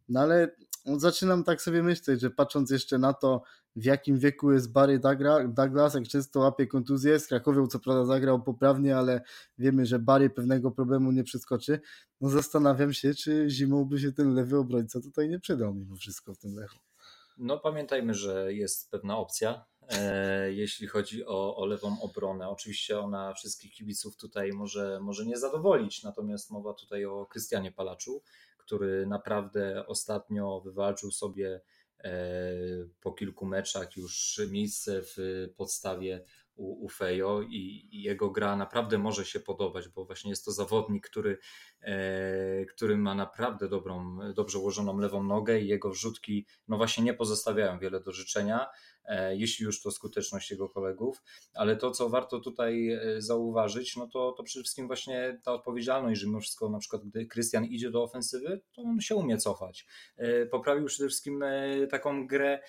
no 0.09 0.19
ale 0.19 0.55
zaczynam 0.97 1.43
tak 1.43 1.61
sobie 1.61 1.83
myśleć, 1.83 2.21
że 2.21 2.29
patrząc 2.29 2.71
jeszcze 2.71 2.97
na 2.97 3.13
to, 3.13 3.43
w 3.75 3.85
jakim 3.85 4.19
wieku 4.19 4.51
jest 4.51 4.71
Barry 4.71 4.99
Douglas, 5.47 5.93
jak 5.93 6.07
często 6.07 6.39
łapie 6.39 6.67
kontuzję, 6.67 7.19
z 7.19 7.27
Krakowią 7.27 7.67
co 7.67 7.79
prawda 7.79 8.05
zagrał 8.05 8.43
poprawnie, 8.43 8.97
ale 8.97 9.21
wiemy, 9.57 9.85
że 9.85 9.99
Barry 9.99 10.29
pewnego 10.29 10.71
problemu 10.71 11.11
nie 11.11 11.23
przeskoczy, 11.23 11.79
no 12.21 12.29
zastanawiam 12.29 12.93
się, 12.93 13.13
czy 13.13 13.45
zimą 13.49 13.85
by 13.85 13.99
się 13.99 14.11
ten 14.11 14.33
lewy 14.33 14.57
obrońca 14.57 15.01
tutaj 15.01 15.29
nie 15.29 15.39
przydał 15.39 15.73
mimo 15.73 15.95
wszystko 15.95 16.33
w 16.33 16.37
tym 16.37 16.55
Lechu. 16.55 16.79
No 17.37 17.57
pamiętajmy, 17.57 18.13
że 18.13 18.53
jest 18.53 18.91
pewna 18.91 19.17
opcja, 19.17 19.65
e, 19.89 20.53
jeśli 20.53 20.87
chodzi 20.87 21.25
o, 21.25 21.55
o 21.55 21.65
lewą 21.65 22.01
obronę. 22.01 22.49
Oczywiście 22.49 22.99
ona 22.99 23.33
wszystkich 23.33 23.73
kibiców 23.73 24.17
tutaj 24.17 24.51
może, 24.51 24.99
może 25.01 25.25
nie 25.25 25.37
zadowolić, 25.37 26.03
natomiast 26.03 26.51
mowa 26.51 26.73
tutaj 26.73 27.05
o 27.05 27.25
Krystianie 27.25 27.71
Palaczu, 27.71 28.21
który 28.57 29.07
naprawdę 29.07 29.87
ostatnio 29.87 30.61
wywalczył 30.61 31.11
sobie 31.11 31.61
po 33.01 33.11
kilku 33.11 33.45
meczach 33.45 33.97
już 33.97 34.41
miejsce 34.49 35.01
w 35.01 35.47
podstawie 35.57 36.25
u, 36.55 36.85
u 36.85 36.89
Fejo 36.89 37.41
i, 37.41 37.89
jego 37.91 38.29
gra 38.29 38.55
naprawdę 38.55 38.97
może 38.97 39.25
się 39.25 39.39
podobać, 39.39 39.89
bo 39.89 40.05
właśnie 40.05 40.29
jest 40.29 40.45
to 40.45 40.51
zawodnik, 40.51 41.09
który, 41.09 41.37
e, 41.81 42.65
który 42.65 42.97
ma 42.97 43.15
naprawdę 43.15 43.69
dobrą, 43.69 44.19
dobrze 44.33 44.59
ułożoną 44.59 44.97
lewą 44.97 45.23
nogę 45.23 45.59
i 45.59 45.67
jego 45.67 45.89
wrzutki 45.89 46.45
no 46.67 46.77
właśnie 46.77 47.03
nie 47.03 47.13
pozostawiają 47.13 47.79
wiele 47.79 48.01
do 48.01 48.11
życzenia. 48.11 48.67
E, 49.05 49.35
jeśli 49.35 49.65
już 49.65 49.81
to 49.81 49.91
skuteczność 49.91 50.51
jego 50.51 50.69
kolegów. 50.69 51.23
Ale 51.53 51.75
to, 51.75 51.91
co 51.91 52.09
warto 52.09 52.39
tutaj 52.39 52.89
e, 52.89 53.21
zauważyć, 53.21 53.95
no 53.95 54.07
to, 54.07 54.31
to 54.31 54.43
przede 54.43 54.63
wszystkim 54.63 54.87
właśnie 54.87 55.39
ta 55.43 55.53
odpowiedzialność, 55.53 56.21
że 56.21 56.27
mimo 56.27 56.39
wszystko 56.39 56.69
na 56.69 56.79
przykład 56.79 57.05
gdy 57.05 57.25
Krystian 57.25 57.65
idzie 57.65 57.91
do 57.91 58.03
ofensywy, 58.03 58.61
to 58.75 58.81
on 58.81 59.01
się 59.01 59.15
umie 59.15 59.37
cofać. 59.37 59.85
E, 60.17 60.45
poprawił 60.45 60.85
przede 60.85 61.09
wszystkim 61.09 61.43
taką 61.89 62.27
grę 62.27 62.59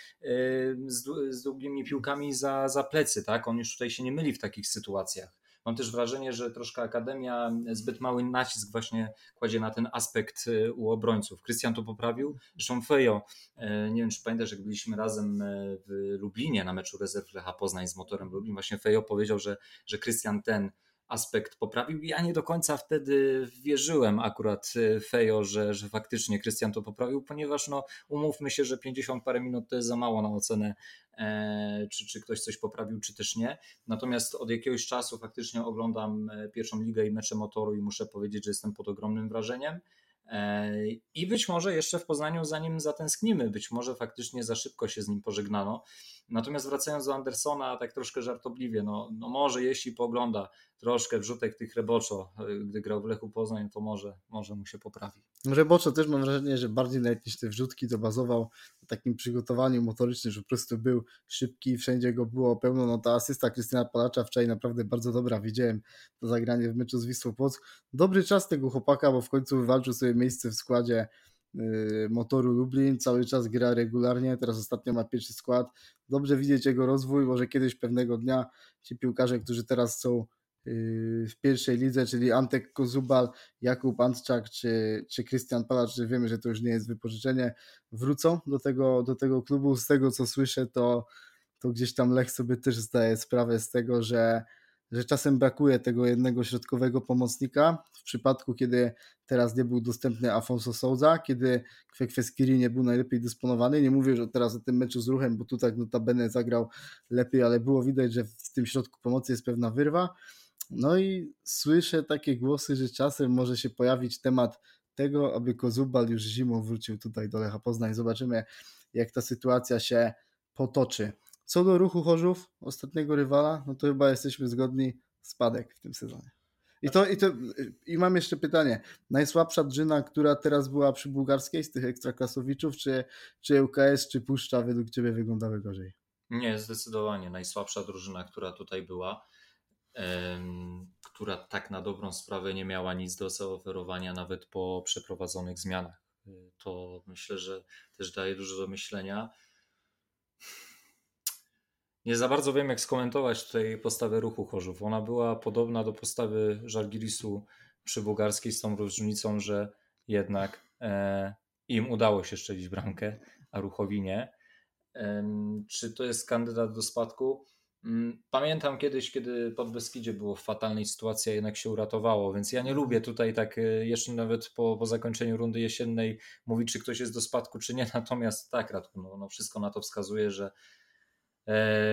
z, 0.87 1.05
z 1.31 1.43
długimi 1.43 1.85
piłkami 1.85 2.35
za, 2.35 2.69
za 2.69 2.85
plecy, 2.85 3.25
tak? 3.25 3.49
On 3.49 3.59
już 3.59 3.73
tutaj 3.73 3.91
się 3.91 4.03
nie 4.03 4.13
myli 4.13 4.33
w 4.33 4.39
takich 4.39 4.67
sytuacjach. 4.69 5.42
Mam 5.65 5.77
też 5.77 5.93
wrażenie, 5.93 6.33
że 6.33 6.51
troszkę 6.51 6.83
Akademia 6.83 7.53
zbyt 7.73 8.01
mały 8.01 8.25
nacisk 8.25 8.73
właśnie 8.73 9.13
kładzie 9.35 9.61
na 9.61 9.71
ten 9.71 9.89
aspekt 9.93 10.47
y, 10.47 10.73
u 10.73 10.91
obrońców. 10.91 11.43
Krystian 11.43 11.75
to 11.75 11.83
poprawił. 11.83 12.37
Zresztą 12.55 12.83
Fejo, 12.83 13.23
y, 13.57 13.91
nie 13.91 14.01
wiem 14.01 14.11
czy 14.11 14.23
pamiętasz, 14.23 14.53
jak 14.53 14.63
byliśmy 14.63 14.97
razem 14.97 15.43
y, 15.43 15.79
w 15.87 16.17
Lublinie 16.21 16.65
na 16.65 16.73
meczu 16.73 16.99
rezerw 16.99 17.33
Lecha 17.33 17.53
Poznań 17.53 17.89
z 17.89 17.97
motorem 17.97 18.29
Lublin, 18.29 18.55
właśnie 18.55 18.79
Fejo 18.79 19.03
powiedział, 19.03 19.39
że, 19.39 19.57
że 19.87 19.99
Krystian 19.99 20.43
ten 20.43 20.71
aspekt 21.09 21.57
poprawił. 21.57 22.03
Ja 22.03 22.23
nie 22.23 22.33
do 22.33 22.43
końca 22.43 22.77
wtedy 22.77 23.47
wierzyłem 23.63 24.19
akurat 24.19 24.73
e, 24.77 25.01
Fejo, 25.01 25.45
że, 25.45 25.75
że 25.75 25.89
faktycznie 25.89 26.41
Krystian 26.41 26.73
to 26.73 26.83
poprawił, 26.83 27.23
ponieważ 27.23 27.69
no, 27.69 27.85
umówmy 28.09 28.51
się, 28.51 28.65
że 28.65 28.79
50 28.79 29.25
parę 29.25 29.41
minut 29.41 29.69
to 29.69 29.77
jest 29.77 29.89
za 29.89 29.97
mało 29.97 30.23
na 30.23 30.29
ocenę, 30.29 30.75
e, 31.19 31.87
czy, 31.91 32.07
czy 32.07 32.21
ktoś 32.21 32.41
coś 32.41 32.57
poprawił, 32.57 33.01
czy 33.01 33.15
też 33.15 33.37
nie. 33.37 33.59
Natomiast 33.87 34.35
od 34.35 34.51
jakiegoś 34.51 34.87
czasu 34.87 35.19
faktycznie 35.19 35.65
oglądam 35.65 36.31
e, 36.31 36.49
pierwszą 36.49 36.83
ligę 36.83 37.07
i 37.07 37.13
mecze 37.13 37.35
motoru 37.35 37.75
i 37.75 37.83
muszę 37.83 38.07
powiedzieć, 38.07 38.45
że 38.45 38.51
jestem 38.51 38.73
pod 38.73 38.89
ogromnym 38.89 39.29
wrażeniem. 39.29 39.81
E, 40.27 40.73
I 41.15 41.27
być 41.27 41.49
może 41.49 41.75
jeszcze 41.75 41.99
w 41.99 42.07
Poznaniu 42.07 42.45
za 42.45 42.59
nim 42.59 42.81
zatęsknimy, 42.81 43.51
być 43.51 43.71
może 43.71 43.95
faktycznie 43.95 44.45
za 44.45 44.55
szybko 44.55 44.89
się 44.89 45.03
z 45.03 45.09
nim 45.09 45.23
pożegnano. 45.23 45.85
Natomiast 46.33 46.69
wracając 46.69 47.07
do 47.07 47.15
Andersona, 47.15 47.77
tak 47.77 47.93
troszkę 47.93 48.23
żartobliwie, 48.23 48.83
no, 48.83 49.11
no 49.19 49.29
może 49.29 49.63
jeśli 49.63 49.93
pogląda 49.93 50.49
troszkę 50.79 51.19
wrzutek 51.19 51.57
tych 51.57 51.75
Reboczo, 51.75 52.33
gdy 52.65 52.81
grał 52.81 53.03
w 53.03 53.05
Lechu 53.05 53.31
Poznań, 53.31 53.71
to 53.71 53.81
może, 53.81 54.19
może 54.29 54.55
mu 54.55 54.67
się 54.67 54.79
poprawi. 54.79 55.21
Reboczo 55.47 55.93
też 55.93 56.09
mam 56.09 56.21
wrażenie, 56.21 56.59
że 56.59 56.69
bardziej 56.69 57.01
nawet 57.01 57.27
niż 57.27 57.39
te 57.39 57.49
wrzutki 57.49 57.89
to 57.89 57.99
bazował 57.99 58.51
na 58.83 58.89
takim 58.89 59.15
przygotowaniu 59.15 59.83
motorycznym, 59.83 60.33
że 60.33 60.43
po 60.43 60.49
prostu 60.49 60.79
był 60.79 61.05
szybki, 61.29 61.77
wszędzie 61.77 62.13
go 62.13 62.27
było 62.27 62.57
pełno. 62.57 62.87
No 62.87 62.99
ta 62.99 63.15
asysta 63.15 63.51
Krystyna 63.51 63.85
Palacza 63.85 64.25
wczoraj 64.25 64.49
naprawdę 64.49 64.85
bardzo 64.85 65.13
dobra. 65.13 65.41
Widziałem 65.41 65.81
to 66.21 66.27
zagranie 66.27 66.73
w 66.73 66.77
meczu 66.77 66.99
z 66.99 67.07
Wisłą 67.07 67.35
Płock. 67.35 67.63
Dobry 67.93 68.25
czas 68.25 68.49
tego 68.49 68.71
chłopaka, 68.71 69.13
bo 69.13 69.21
w 69.21 69.29
końcu 69.29 69.57
wywalczył 69.57 69.93
sobie 69.93 70.15
miejsce 70.15 70.51
w 70.51 70.55
składzie 70.55 71.09
Y, 71.32 71.32
motoru 72.11 72.53
Lublin, 72.53 72.99
cały 72.99 73.25
czas 73.25 73.49
gra 73.49 73.75
regularnie, 73.75 74.37
teraz 74.37 74.59
ostatnio 74.59 74.93
ma 74.93 75.05
pierwszy 75.05 75.33
skład. 75.33 75.67
Dobrze 76.09 76.37
widzieć 76.37 76.67
jego 76.67 76.87
rozwój, 76.87 77.25
może 77.25 77.47
kiedyś 77.47 77.75
pewnego 77.75 78.19
dnia 78.19 78.47
ci 78.83 78.99
piłkarze, 78.99 79.41
którzy 79.41 79.65
teraz 79.65 80.01
są 80.01 80.27
y, 80.67 81.27
w 81.31 81.41
pierwszej 81.41 81.79
lidze, 81.79 82.07
czyli 82.07 82.33
Antek 82.33 82.73
Kozubal, 82.73 83.29
Jakub 83.61 84.01
Antczak 84.01 84.51
czy, 84.51 85.05
czy 85.11 85.25
Krystian 85.25 85.65
Palacz, 85.65 85.95
że 85.95 86.07
wiemy, 86.07 86.29
że 86.29 86.39
to 86.39 86.49
już 86.49 86.63
nie 86.63 86.71
jest 86.71 86.89
wypożyczenie, 86.89 87.55
wrócą 87.93 88.41
do 88.47 88.59
tego, 88.59 89.03
do 89.03 89.15
tego 89.15 89.43
klubu. 89.43 89.77
Z 89.77 89.87
tego 89.87 90.11
co 90.11 90.27
słyszę, 90.27 90.67
to, 90.67 91.07
to 91.59 91.69
gdzieś 91.69 91.95
tam 91.95 92.11
Lech 92.11 92.31
sobie 92.31 92.57
też 92.57 92.77
zdaje 92.77 93.17
sprawę 93.17 93.61
z 93.61 93.71
tego, 93.71 94.03
że 94.03 94.45
że 94.93 95.05
czasem 95.05 95.39
brakuje 95.39 95.79
tego 95.79 96.07
jednego 96.07 96.45
środkowego 96.45 97.01
pomocnika. 97.01 97.79
W 97.93 98.03
przypadku, 98.03 98.55
kiedy 98.55 98.93
teraz 99.27 99.57
nie 99.57 99.65
był 99.65 99.81
dostępny 99.81 100.35
Afonso 100.35 100.73
Souza, 100.73 101.19
kiedy 101.19 101.65
Kwekweskiri 101.93 102.59
nie 102.59 102.71
był 102.71 102.83
najlepiej 102.83 103.21
dysponowany. 103.21 103.83
Nie 103.83 103.91
mówię 103.91 104.17
że 104.17 104.29
teraz 104.29 104.55
o 104.55 104.61
tym 104.61 104.77
meczu 104.77 105.01
z 105.01 105.09
ruchem, 105.09 105.37
bo 105.37 105.45
tutaj 105.45 105.73
notabene 105.77 106.31
zagrał 106.31 106.69
lepiej, 107.11 107.43
ale 107.43 107.61
było 107.61 107.83
widać, 107.83 108.13
że 108.13 108.25
w 108.25 108.53
tym 108.53 108.67
środku 108.67 109.01
pomocy 109.03 109.33
jest 109.33 109.45
pewna 109.45 109.71
wyrwa. 109.71 110.15
No 110.71 110.99
i 110.99 111.33
słyszę 111.45 112.03
takie 112.03 112.37
głosy, 112.37 112.77
że 112.77 112.89
czasem 112.89 113.31
może 113.31 113.57
się 113.57 113.71
pojawić 113.71 114.21
temat 114.21 114.61
tego, 114.95 115.35
aby 115.35 115.55
Kozubal 115.55 116.09
już 116.09 116.23
zimą 116.23 116.63
wrócił 116.63 116.99
tutaj 116.99 117.29
do 117.29 117.39
Lecha 117.39 117.59
Poznań. 117.59 117.95
Zobaczymy, 117.95 118.45
jak 118.95 119.11
ta 119.11 119.21
sytuacja 119.21 119.81
się 119.81 120.13
potoczy. 120.55 121.13
Co 121.53 121.65
do 121.65 121.79
ruchu 121.79 122.03
Chorzów, 122.03 122.51
ostatniego 122.61 123.17
rywala, 123.17 123.65
no 123.67 123.75
to 123.75 123.87
chyba 123.87 124.11
jesteśmy 124.11 124.49
zgodni, 124.49 125.01
spadek 125.23 125.75
w 125.75 125.81
tym 125.81 125.95
sezonie. 125.95 126.31
I 126.83 126.91
to, 126.91 127.07
i 127.07 127.17
to 127.17 127.27
i 127.87 127.99
mam 127.99 128.17
jeszcze 128.17 128.37
pytanie. 128.37 128.81
Najsłabsza 129.11 129.65
drzyna, 129.65 130.03
która 130.03 130.37
teraz 130.37 130.69
była 130.69 130.93
przy 130.93 131.09
bułgarskiej 131.09 131.65
z 131.65 131.71
tych 131.71 131.85
ekstraklasowiczów, 131.85 132.77
czy, 132.77 133.05
czy 133.41 133.63
UKS, 133.63 134.09
czy 134.09 134.21
Puszcza 134.21 134.63
według 134.63 134.91
Ciebie 134.91 135.13
wyglądały 135.13 135.61
gorzej? 135.61 135.93
Nie, 136.31 136.59
zdecydowanie 136.59 137.31
najsłabsza 137.31 137.85
drużyna, 137.85 138.25
która 138.25 138.53
tutaj 138.53 138.83
była, 138.83 139.27
która 141.05 141.37
tak 141.37 141.71
na 141.71 141.83
dobrą 141.83 142.13
sprawę 142.13 142.55
nie 142.55 142.65
miała 142.65 142.95
nic 142.95 143.17
do 143.17 143.31
zaoferowania 143.31 144.13
nawet 144.13 144.47
po 144.47 144.83
przeprowadzonych 144.85 145.59
zmianach. 145.59 146.03
To 146.59 147.03
myślę, 147.07 147.39
że 147.39 147.65
też 147.97 148.13
daje 148.13 148.37
dużo 148.37 148.57
do 148.57 148.67
myślenia 148.67 149.31
nie 152.05 152.17
za 152.17 152.29
bardzo 152.29 152.53
wiem, 152.53 152.69
jak 152.69 152.81
skomentować 152.81 153.47
tutaj 153.47 153.79
postawę 153.79 154.21
ruchu 154.21 154.47
Chorzów. 154.47 154.83
Ona 154.83 155.01
była 155.01 155.37
podobna 155.37 155.85
do 155.85 155.93
postawy 155.93 156.61
Żalgirisu 156.65 157.47
przy 157.85 158.03
bułgarskiej, 158.03 158.53
z 158.53 158.61
tą 158.61 158.77
różnicą, 158.77 159.41
że 159.41 159.73
jednak 160.09 160.65
e, 160.81 161.35
im 161.69 161.91
udało 161.91 162.25
się 162.25 162.37
szczelić 162.37 162.69
bramkę, 162.69 163.19
a 163.51 163.61
ruchowi 163.61 164.01
nie. 164.01 164.33
E, 164.95 165.25
czy 165.69 165.93
to 165.93 166.05
jest 166.05 166.29
kandydat 166.29 166.73
do 166.73 166.83
spadku? 166.83 167.47
Mm, 167.85 168.23
pamiętam 168.31 168.79
kiedyś, 168.79 169.11
kiedy 169.11 169.51
pod 169.51 169.73
Beskidzie 169.73 170.13
było 170.13 170.37
w 170.37 170.43
fatalnej 170.43 170.87
sytuacji, 170.87 171.33
a 171.33 171.35
jednak 171.35 171.57
się 171.57 171.71
uratowało, 171.71 172.33
więc 172.33 172.53
ja 172.53 172.63
nie 172.63 172.75
lubię 172.75 173.01
tutaj 173.01 173.35
tak 173.35 173.59
e, 173.59 173.63
jeszcze 173.87 174.13
nawet 174.13 174.49
po, 174.49 174.77
po 174.77 174.87
zakończeniu 174.87 175.37
rundy 175.37 175.61
jesiennej 175.61 176.19
mówić, 176.47 176.73
czy 176.73 176.81
ktoś 176.81 177.01
jest 177.01 177.15
do 177.15 177.21
spadku, 177.21 177.59
czy 177.59 177.75
nie. 177.75 177.87
Natomiast 177.95 178.51
tak, 178.51 178.71
Radku, 178.71 179.03
no, 179.03 179.17
no 179.17 179.29
wszystko 179.29 179.61
na 179.61 179.71
to 179.71 179.81
wskazuje, 179.81 180.31
że 180.31 180.51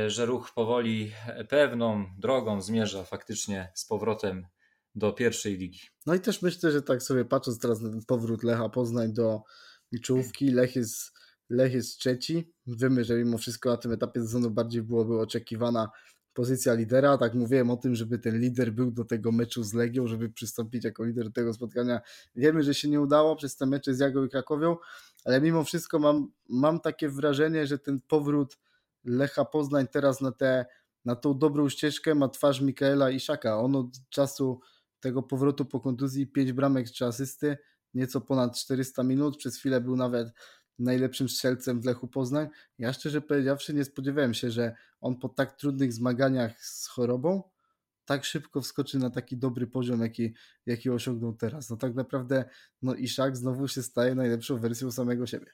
że 0.07 0.25
ruch 0.25 0.51
powoli 0.55 1.11
pewną 1.49 2.05
drogą 2.17 2.61
zmierza 2.61 3.03
faktycznie 3.03 3.71
z 3.75 3.85
powrotem 3.85 4.47
do 4.95 5.13
pierwszej 5.13 5.57
ligi. 5.57 5.79
No 6.05 6.15
i 6.15 6.19
też 6.19 6.41
myślę, 6.41 6.71
że 6.71 6.81
tak 6.81 7.03
sobie 7.03 7.25
patrząc 7.25 7.59
teraz 7.59 7.81
na 7.81 7.89
ten 7.89 8.05
powrót 8.07 8.43
Lecha 8.43 8.69
Poznań 8.69 9.13
do 9.13 9.41
czołówki, 10.03 10.51
Lech 10.51 10.75
jest, 10.75 11.11
Lech 11.49 11.73
jest 11.73 11.99
trzeci. 11.99 12.53
Wiemy, 12.67 13.03
że 13.03 13.17
mimo 13.17 13.37
wszystko 13.37 13.69
na 13.69 13.77
tym 13.77 13.91
etapie 13.91 14.21
sezonu 14.21 14.51
bardziej 14.51 14.81
byłoby 14.81 15.19
oczekiwana 15.19 15.89
pozycja 16.33 16.73
lidera. 16.73 17.17
Tak 17.17 17.33
mówiłem 17.33 17.69
o 17.69 17.77
tym, 17.77 17.95
żeby 17.95 18.19
ten 18.19 18.39
lider 18.39 18.73
był 18.73 18.91
do 18.91 19.05
tego 19.05 19.31
meczu 19.31 19.63
z 19.63 19.73
Legią, 19.73 20.07
żeby 20.07 20.29
przystąpić 20.29 20.83
jako 20.83 21.05
lider 21.05 21.25
do 21.25 21.31
tego 21.31 21.53
spotkania. 21.53 22.01
Wiemy, 22.35 22.63
że 22.63 22.73
się 22.73 22.89
nie 22.89 23.01
udało 23.01 23.35
przez 23.35 23.55
te 23.55 23.65
mecze 23.65 23.93
z 23.93 23.99
Jagą 23.99 24.25
i 24.25 24.29
Krakowią, 24.29 24.77
ale 25.25 25.41
mimo 25.41 25.63
wszystko 25.63 25.99
mam, 25.99 26.31
mam 26.49 26.79
takie 26.79 27.09
wrażenie, 27.09 27.67
że 27.67 27.79
ten 27.79 27.99
powrót 28.07 28.57
Lecha 29.03 29.45
Poznań 29.45 29.87
teraz 29.87 30.21
na, 30.21 30.31
te, 30.31 30.65
na 31.05 31.15
tą 31.15 31.37
dobrą 31.37 31.69
ścieżkę 31.69 32.15
ma 32.15 32.29
twarz 32.29 32.61
Mikaela 32.61 33.09
Iszaka. 33.09 33.59
On 33.59 33.75
od 33.75 34.09
czasu 34.09 34.59
tego 34.99 35.23
powrotu 35.23 35.65
po 35.65 35.79
kontuzji 35.79 36.27
5 36.27 36.53
bramek 36.53 36.91
czy 36.91 37.05
asysty, 37.05 37.57
nieco 37.93 38.21
ponad 38.21 38.57
400 38.57 39.03
minut, 39.03 39.37
przez 39.37 39.57
chwilę 39.57 39.81
był 39.81 39.95
nawet 39.95 40.27
najlepszym 40.79 41.29
strzelcem 41.29 41.81
w 41.81 41.85
Lechu 41.85 42.07
Poznań. 42.07 42.47
Ja 42.77 42.93
szczerze 42.93 43.21
powiedziawszy 43.21 43.73
nie 43.73 43.85
spodziewałem 43.85 44.33
się, 44.33 44.51
że 44.51 44.75
on 45.01 45.19
po 45.19 45.29
tak 45.29 45.57
trudnych 45.57 45.93
zmaganiach 45.93 46.61
z 46.65 46.87
chorobą 46.87 47.43
tak 48.05 48.25
szybko 48.25 48.61
wskoczy 48.61 48.99
na 48.99 49.09
taki 49.09 49.37
dobry 49.37 49.67
poziom, 49.67 50.01
jaki, 50.01 50.33
jaki 50.65 50.89
osiągnął 50.89 51.33
teraz. 51.33 51.69
No 51.69 51.77
tak 51.77 51.95
naprawdę 51.95 52.45
no 52.81 52.95
Iszak 52.95 53.37
znowu 53.37 53.67
się 53.67 53.83
staje 53.83 54.15
najlepszą 54.15 54.57
wersją 54.57 54.91
samego 54.91 55.27
siebie. 55.27 55.51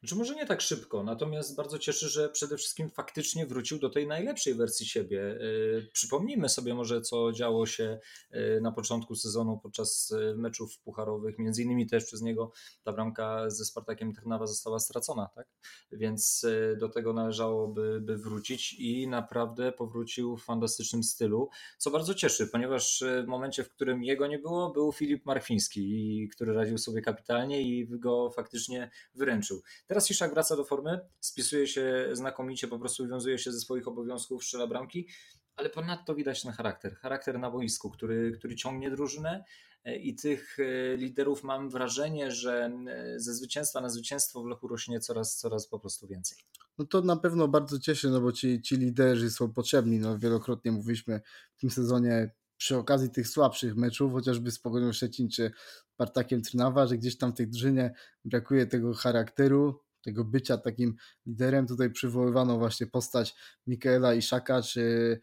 Znaczy 0.00 0.16
może 0.16 0.34
nie 0.34 0.46
tak 0.46 0.60
szybko, 0.60 1.02
natomiast 1.02 1.56
bardzo 1.56 1.78
cieszy, 1.78 2.08
że 2.08 2.28
przede 2.28 2.56
wszystkim 2.56 2.90
faktycznie 2.90 3.46
wrócił 3.46 3.78
do 3.78 3.90
tej 3.90 4.06
najlepszej 4.06 4.54
wersji 4.54 4.86
siebie. 4.86 5.22
E, 5.22 5.82
przypomnijmy 5.92 6.48
sobie 6.48 6.74
może, 6.74 7.00
co 7.00 7.32
działo 7.32 7.66
się 7.66 7.98
e, 8.30 8.60
na 8.60 8.72
początku 8.72 9.14
sezonu 9.14 9.60
podczas 9.62 10.12
e, 10.12 10.34
meczów 10.34 10.78
pucharowych. 10.78 11.38
Między 11.38 11.62
innymi 11.62 11.86
też 11.86 12.04
przez 12.04 12.22
niego 12.22 12.52
ta 12.82 12.92
bramka 12.92 13.50
ze 13.50 13.64
Spartakiem 13.64 14.12
Trnawa 14.14 14.46
została 14.46 14.78
stracona, 14.78 15.28
tak? 15.34 15.46
Więc 15.92 16.46
do 16.80 16.88
tego 16.88 17.12
należałoby 17.12 18.00
by 18.00 18.16
wrócić 18.16 18.72
i 18.72 19.08
naprawdę 19.08 19.72
powrócił 19.72 20.36
w 20.36 20.44
fantastycznym 20.44 21.02
stylu, 21.02 21.48
co 21.78 21.90
bardzo 21.90 22.14
cieszy, 22.14 22.46
ponieważ 22.46 23.04
w 23.24 23.26
momencie, 23.26 23.64
w 23.64 23.70
którym 23.70 24.04
jego 24.04 24.26
nie 24.26 24.38
było, 24.38 24.70
był 24.70 24.92
Filip 24.92 25.26
Marfiński, 25.26 26.28
który 26.32 26.52
radził 26.52 26.78
sobie 26.78 27.02
kapitalnie 27.02 27.62
i 27.62 27.88
go 27.88 28.30
faktycznie 28.30 28.90
wyręczył. 29.14 29.62
Teraz 29.88 30.10
Iszak 30.10 30.34
wraca 30.34 30.56
do 30.56 30.64
formy, 30.64 31.00
spisuje 31.20 31.66
się 31.66 32.08
znakomicie, 32.12 32.68
po 32.68 32.78
prostu 32.78 33.08
wiązuje 33.08 33.38
się 33.38 33.52
ze 33.52 33.60
swoich 33.60 33.88
obowiązków, 33.88 34.44
strzela 34.44 34.66
bramki, 34.66 35.08
ale 35.56 35.70
ponadto 35.70 36.14
widać 36.14 36.42
ten 36.42 36.52
charakter, 36.52 36.96
charakter 36.96 37.38
na 37.38 37.50
boisku, 37.50 37.90
który, 37.90 38.32
który 38.38 38.56
ciągnie 38.56 38.90
drużynę 38.90 39.44
e, 39.84 39.96
i 39.96 40.14
tych 40.14 40.58
e, 40.58 40.96
liderów 40.96 41.44
mam 41.44 41.70
wrażenie, 41.70 42.30
że 42.30 42.70
e, 42.86 43.20
ze 43.20 43.34
zwycięstwa 43.34 43.80
na 43.80 43.88
zwycięstwo 43.88 44.42
w 44.42 44.46
Lechu 44.46 44.68
rośnie 44.68 45.00
coraz, 45.00 45.36
coraz 45.36 45.66
po 45.66 45.78
prostu 45.78 46.06
więcej. 46.06 46.38
No 46.78 46.84
to 46.84 47.00
na 47.00 47.16
pewno 47.16 47.48
bardzo 47.48 47.78
cieszy, 47.78 48.10
no 48.10 48.20
bo 48.20 48.32
ci, 48.32 48.62
ci 48.62 48.76
liderzy 48.76 49.30
są 49.30 49.52
potrzebni. 49.52 49.98
No 49.98 50.18
wielokrotnie 50.18 50.72
mówiliśmy 50.72 51.20
w 51.56 51.60
tym 51.60 51.70
sezonie 51.70 52.30
przy 52.58 52.76
okazji 52.76 53.10
tych 53.10 53.28
słabszych 53.28 53.76
meczów, 53.76 54.12
chociażby 54.12 54.50
z 54.50 54.58
Pogonią 54.58 54.92
Szczecin 54.92 55.28
czy 55.30 55.50
Partakiem 55.96 56.42
Trnawa, 56.42 56.86
że 56.86 56.98
gdzieś 56.98 57.18
tam 57.18 57.32
w 57.32 57.34
tej 57.34 57.48
drużynie 57.48 57.94
brakuje 58.24 58.66
tego 58.66 58.94
charakteru, 58.94 59.80
tego 60.02 60.24
bycia 60.24 60.58
takim 60.58 60.94
liderem. 61.26 61.66
Tutaj 61.66 61.90
przywoływano 61.90 62.58
właśnie 62.58 62.86
postać 62.86 63.34
Mikaela 63.66 64.14
Iszaka 64.14 64.62
czy, 64.62 65.20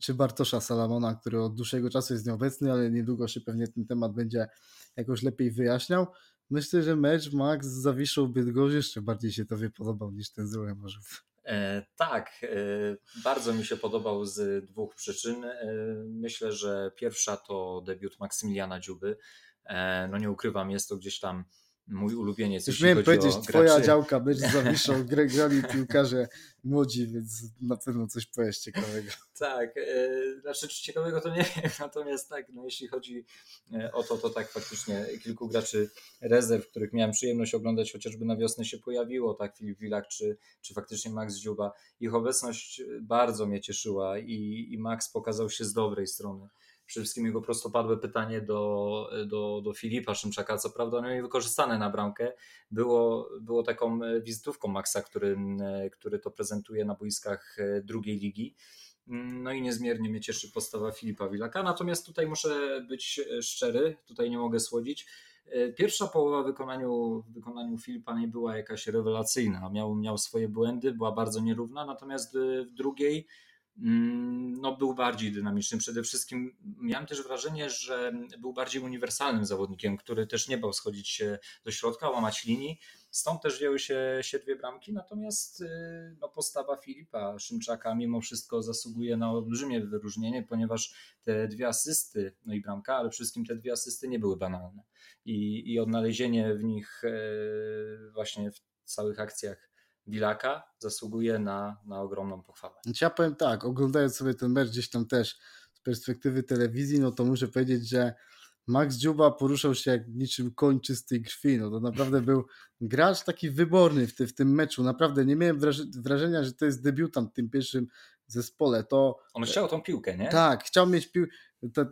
czy 0.00 0.14
Bartosza 0.14 0.60
Salamona, 0.60 1.14
który 1.14 1.42
od 1.42 1.54
dłuższego 1.54 1.90
czasu 1.90 2.14
jest 2.14 2.26
nieobecny, 2.26 2.72
ale 2.72 2.90
niedługo 2.90 3.28
się 3.28 3.40
pewnie 3.40 3.68
ten 3.68 3.86
temat 3.86 4.12
będzie 4.12 4.46
jakoś 4.96 5.22
lepiej 5.22 5.50
wyjaśniał. 5.50 6.06
Myślę, 6.50 6.82
że 6.82 6.96
mecz 6.96 7.32
Max 7.32 7.66
z 7.66 7.82
Zawiszą 7.82 8.26
Bydgoszcz 8.26 8.74
jeszcze 8.74 9.02
bardziej 9.02 9.32
się 9.32 9.44
tobie 9.44 9.70
podobał 9.70 10.12
niż 10.12 10.32
ten 10.32 10.48
z. 10.48 10.56
E, 10.56 11.27
tak, 11.96 12.40
e, 12.42 12.48
bardzo 13.24 13.54
mi 13.54 13.64
się 13.64 13.76
podobał 13.76 14.24
z 14.24 14.64
dwóch 14.66 14.94
przyczyn. 14.94 15.44
E, 15.44 15.66
myślę, 16.06 16.52
że 16.52 16.90
pierwsza 16.96 17.36
to 17.36 17.82
debiut 17.86 18.20
Maksymiliana 18.20 18.80
Dziuby. 18.80 19.18
No 20.10 20.18
nie 20.18 20.30
ukrywam, 20.30 20.70
jest 20.70 20.88
to 20.88 20.96
gdzieś 20.96 21.20
tam 21.20 21.44
mój 21.88 22.14
ulubieniec. 22.14 22.66
Już 22.66 22.80
miałem 22.80 23.04
powiedzieć, 23.04 23.34
twoja 23.48 23.80
działka 23.80 24.20
będzie 24.20 24.48
zawiszą 24.48 25.04
grali 25.32 25.62
piłkarze 25.72 26.28
młodzi, 26.64 27.06
więc 27.06 27.42
na 27.60 27.76
pewno 27.76 28.06
coś 28.06 28.26
powiesz 28.26 28.58
ciekawego. 28.58 29.10
Tak, 29.38 29.76
e, 29.76 30.40
znaczy 30.40 30.68
ciekawego 30.68 31.20
to 31.20 31.28
nie 31.28 31.44
wiem, 31.56 31.70
natomiast 31.80 32.28
tak, 32.28 32.46
no 32.48 32.64
jeśli 32.64 32.88
chodzi 32.88 33.24
e, 33.72 33.92
o 33.92 34.02
to, 34.02 34.18
to 34.18 34.30
tak 34.30 34.48
faktycznie 34.50 35.06
kilku 35.22 35.48
graczy 35.48 35.90
rezerw, 36.20 36.70
których 36.70 36.92
miałem 36.92 37.12
przyjemność 37.12 37.54
oglądać 37.54 37.92
chociażby 37.92 38.24
na 38.24 38.36
wiosnę 38.36 38.64
się 38.64 38.78
pojawiło, 38.78 39.34
tak 39.34 39.56
Filip 39.56 39.78
Wilak 39.78 40.08
czy, 40.08 40.36
czy 40.62 40.74
faktycznie 40.74 41.10
Max 41.10 41.36
Dziuba. 41.36 41.72
Ich 42.00 42.14
obecność 42.14 42.82
bardzo 43.00 43.46
mnie 43.46 43.60
cieszyła 43.60 44.18
i, 44.18 44.68
i 44.70 44.78
Max 44.78 45.10
pokazał 45.10 45.50
się 45.50 45.64
z 45.64 45.72
dobrej 45.72 46.06
strony 46.06 46.48
przede 46.88 47.04
wszystkim 47.04 47.26
jego 47.26 47.40
prostopadłe 47.42 47.96
pytanie 47.96 48.40
do, 48.40 49.10
do, 49.26 49.60
do 49.64 49.72
Filipa 49.72 50.14
Szymczaka, 50.14 50.58
co 50.58 50.70
prawda 50.70 50.98
ono 50.98 51.14
nie 51.14 51.22
wykorzystane 51.22 51.78
na 51.78 51.90
bramkę, 51.90 52.32
było, 52.70 53.28
było 53.40 53.62
taką 53.62 54.00
wizytówką 54.22 54.68
Maxa, 54.68 55.02
który, 55.02 55.36
który 55.92 56.18
to 56.18 56.30
prezentuje 56.30 56.84
na 56.84 56.94
boiskach 56.94 57.56
drugiej 57.82 58.18
ligi. 58.18 58.54
No 59.06 59.52
i 59.52 59.62
niezmiernie 59.62 60.10
mnie 60.10 60.20
cieszy 60.20 60.52
postawa 60.52 60.92
Filipa 60.92 61.28
Wilaka. 61.28 61.62
Natomiast 61.62 62.06
tutaj 62.06 62.26
muszę 62.26 62.84
być 62.88 63.20
szczery, 63.42 63.96
tutaj 64.06 64.30
nie 64.30 64.38
mogę 64.38 64.60
słodzić. 64.60 65.06
Pierwsza 65.76 66.06
połowa 66.06 66.42
w 66.42 66.46
wykonaniu, 66.46 67.24
w 67.28 67.32
wykonaniu 67.32 67.78
Filipa 67.78 68.18
nie 68.18 68.28
była 68.28 68.56
jakaś 68.56 68.86
rewelacyjna. 68.86 69.70
Miał, 69.70 69.94
miał 69.94 70.18
swoje 70.18 70.48
błędy, 70.48 70.92
była 70.92 71.12
bardzo 71.12 71.40
nierówna, 71.40 71.86
natomiast 71.86 72.38
w 72.66 72.74
drugiej 72.74 73.26
no, 74.60 74.76
był 74.76 74.94
bardziej 74.94 75.32
dynamiczny. 75.32 75.78
Przede 75.78 76.02
wszystkim 76.02 76.56
miałem 76.80 77.06
też 77.06 77.22
wrażenie, 77.22 77.70
że 77.70 78.12
był 78.38 78.52
bardziej 78.52 78.82
uniwersalnym 78.82 79.46
zawodnikiem, 79.46 79.96
który 79.96 80.26
też 80.26 80.48
nie 80.48 80.58
bał 80.58 80.72
schodzić 80.72 81.08
się 81.08 81.38
do 81.64 81.70
środka, 81.70 82.10
łamać 82.10 82.44
linii. 82.44 82.80
Stąd 83.10 83.42
też 83.42 83.56
wzięły 83.56 83.78
się, 83.78 84.18
się 84.22 84.38
dwie 84.38 84.56
bramki, 84.56 84.92
natomiast 84.92 85.60
y, 85.60 86.16
no, 86.20 86.28
postawa 86.28 86.76
Filipa 86.76 87.38
Szymczaka 87.38 87.94
mimo 87.94 88.20
wszystko 88.20 88.62
zasługuje 88.62 89.16
na 89.16 89.32
olbrzymie 89.32 89.80
wyróżnienie, 89.80 90.42
ponieważ 90.42 90.94
te 91.22 91.48
dwie 91.48 91.68
asysty, 91.68 92.36
no 92.44 92.54
i 92.54 92.60
bramka, 92.60 92.96
ale 92.96 93.08
przede 93.08 93.16
wszystkim 93.16 93.44
te 93.44 93.56
dwie 93.56 93.72
asysty 93.72 94.08
nie 94.08 94.18
były 94.18 94.36
banalne. 94.36 94.82
I, 95.24 95.62
i 95.72 95.80
odnalezienie 95.80 96.54
w 96.54 96.64
nich 96.64 97.04
y, 97.04 98.10
właśnie 98.14 98.50
w 98.50 98.60
całych 98.84 99.20
akcjach 99.20 99.67
Wilaka 100.08 100.62
zasługuje 100.78 101.38
na, 101.38 101.76
na 101.86 102.00
ogromną 102.00 102.42
pochwałę. 102.42 102.74
Znaczy, 102.84 103.04
ja 103.04 103.10
powiem 103.10 103.36
tak, 103.36 103.64
oglądając 103.64 104.16
sobie 104.16 104.34
ten 104.34 104.52
mecz 104.52 104.68
gdzieś 104.70 104.90
tam 104.90 105.06
też 105.06 105.38
z 105.74 105.80
perspektywy 105.80 106.42
telewizji, 106.42 107.00
no 107.00 107.12
to 107.12 107.24
muszę 107.24 107.48
powiedzieć, 107.48 107.88
że 107.88 108.14
Max 108.68 108.96
Dziuba 108.96 109.30
poruszał 109.30 109.74
się 109.74 109.90
jak 109.90 110.08
niczym 110.08 110.54
koń 110.54 110.80
czystej 110.80 111.22
krwi. 111.22 111.58
No 111.58 111.70
to 111.70 111.80
naprawdę 111.80 112.20
był 112.20 112.46
gracz 112.80 113.24
taki 113.24 113.50
wyborny 113.50 114.06
w, 114.06 114.14
ty, 114.14 114.26
w 114.26 114.34
tym 114.34 114.54
meczu. 114.54 114.82
Naprawdę 114.82 115.24
nie 115.24 115.36
miałem 115.36 115.60
wrażenia, 115.96 116.44
że 116.44 116.52
to 116.52 116.64
jest 116.64 116.82
debiutant 116.82 117.30
w 117.30 117.32
tym 117.32 117.50
pierwszym 117.50 117.86
zespole. 118.26 118.84
To, 118.84 119.18
On 119.34 119.44
chciał 119.44 119.68
tą 119.68 119.82
piłkę, 119.82 120.16
nie? 120.16 120.28
Tak, 120.28 120.64
chciał 120.64 120.86
mieć 120.86 121.12
piłkę 121.12 121.32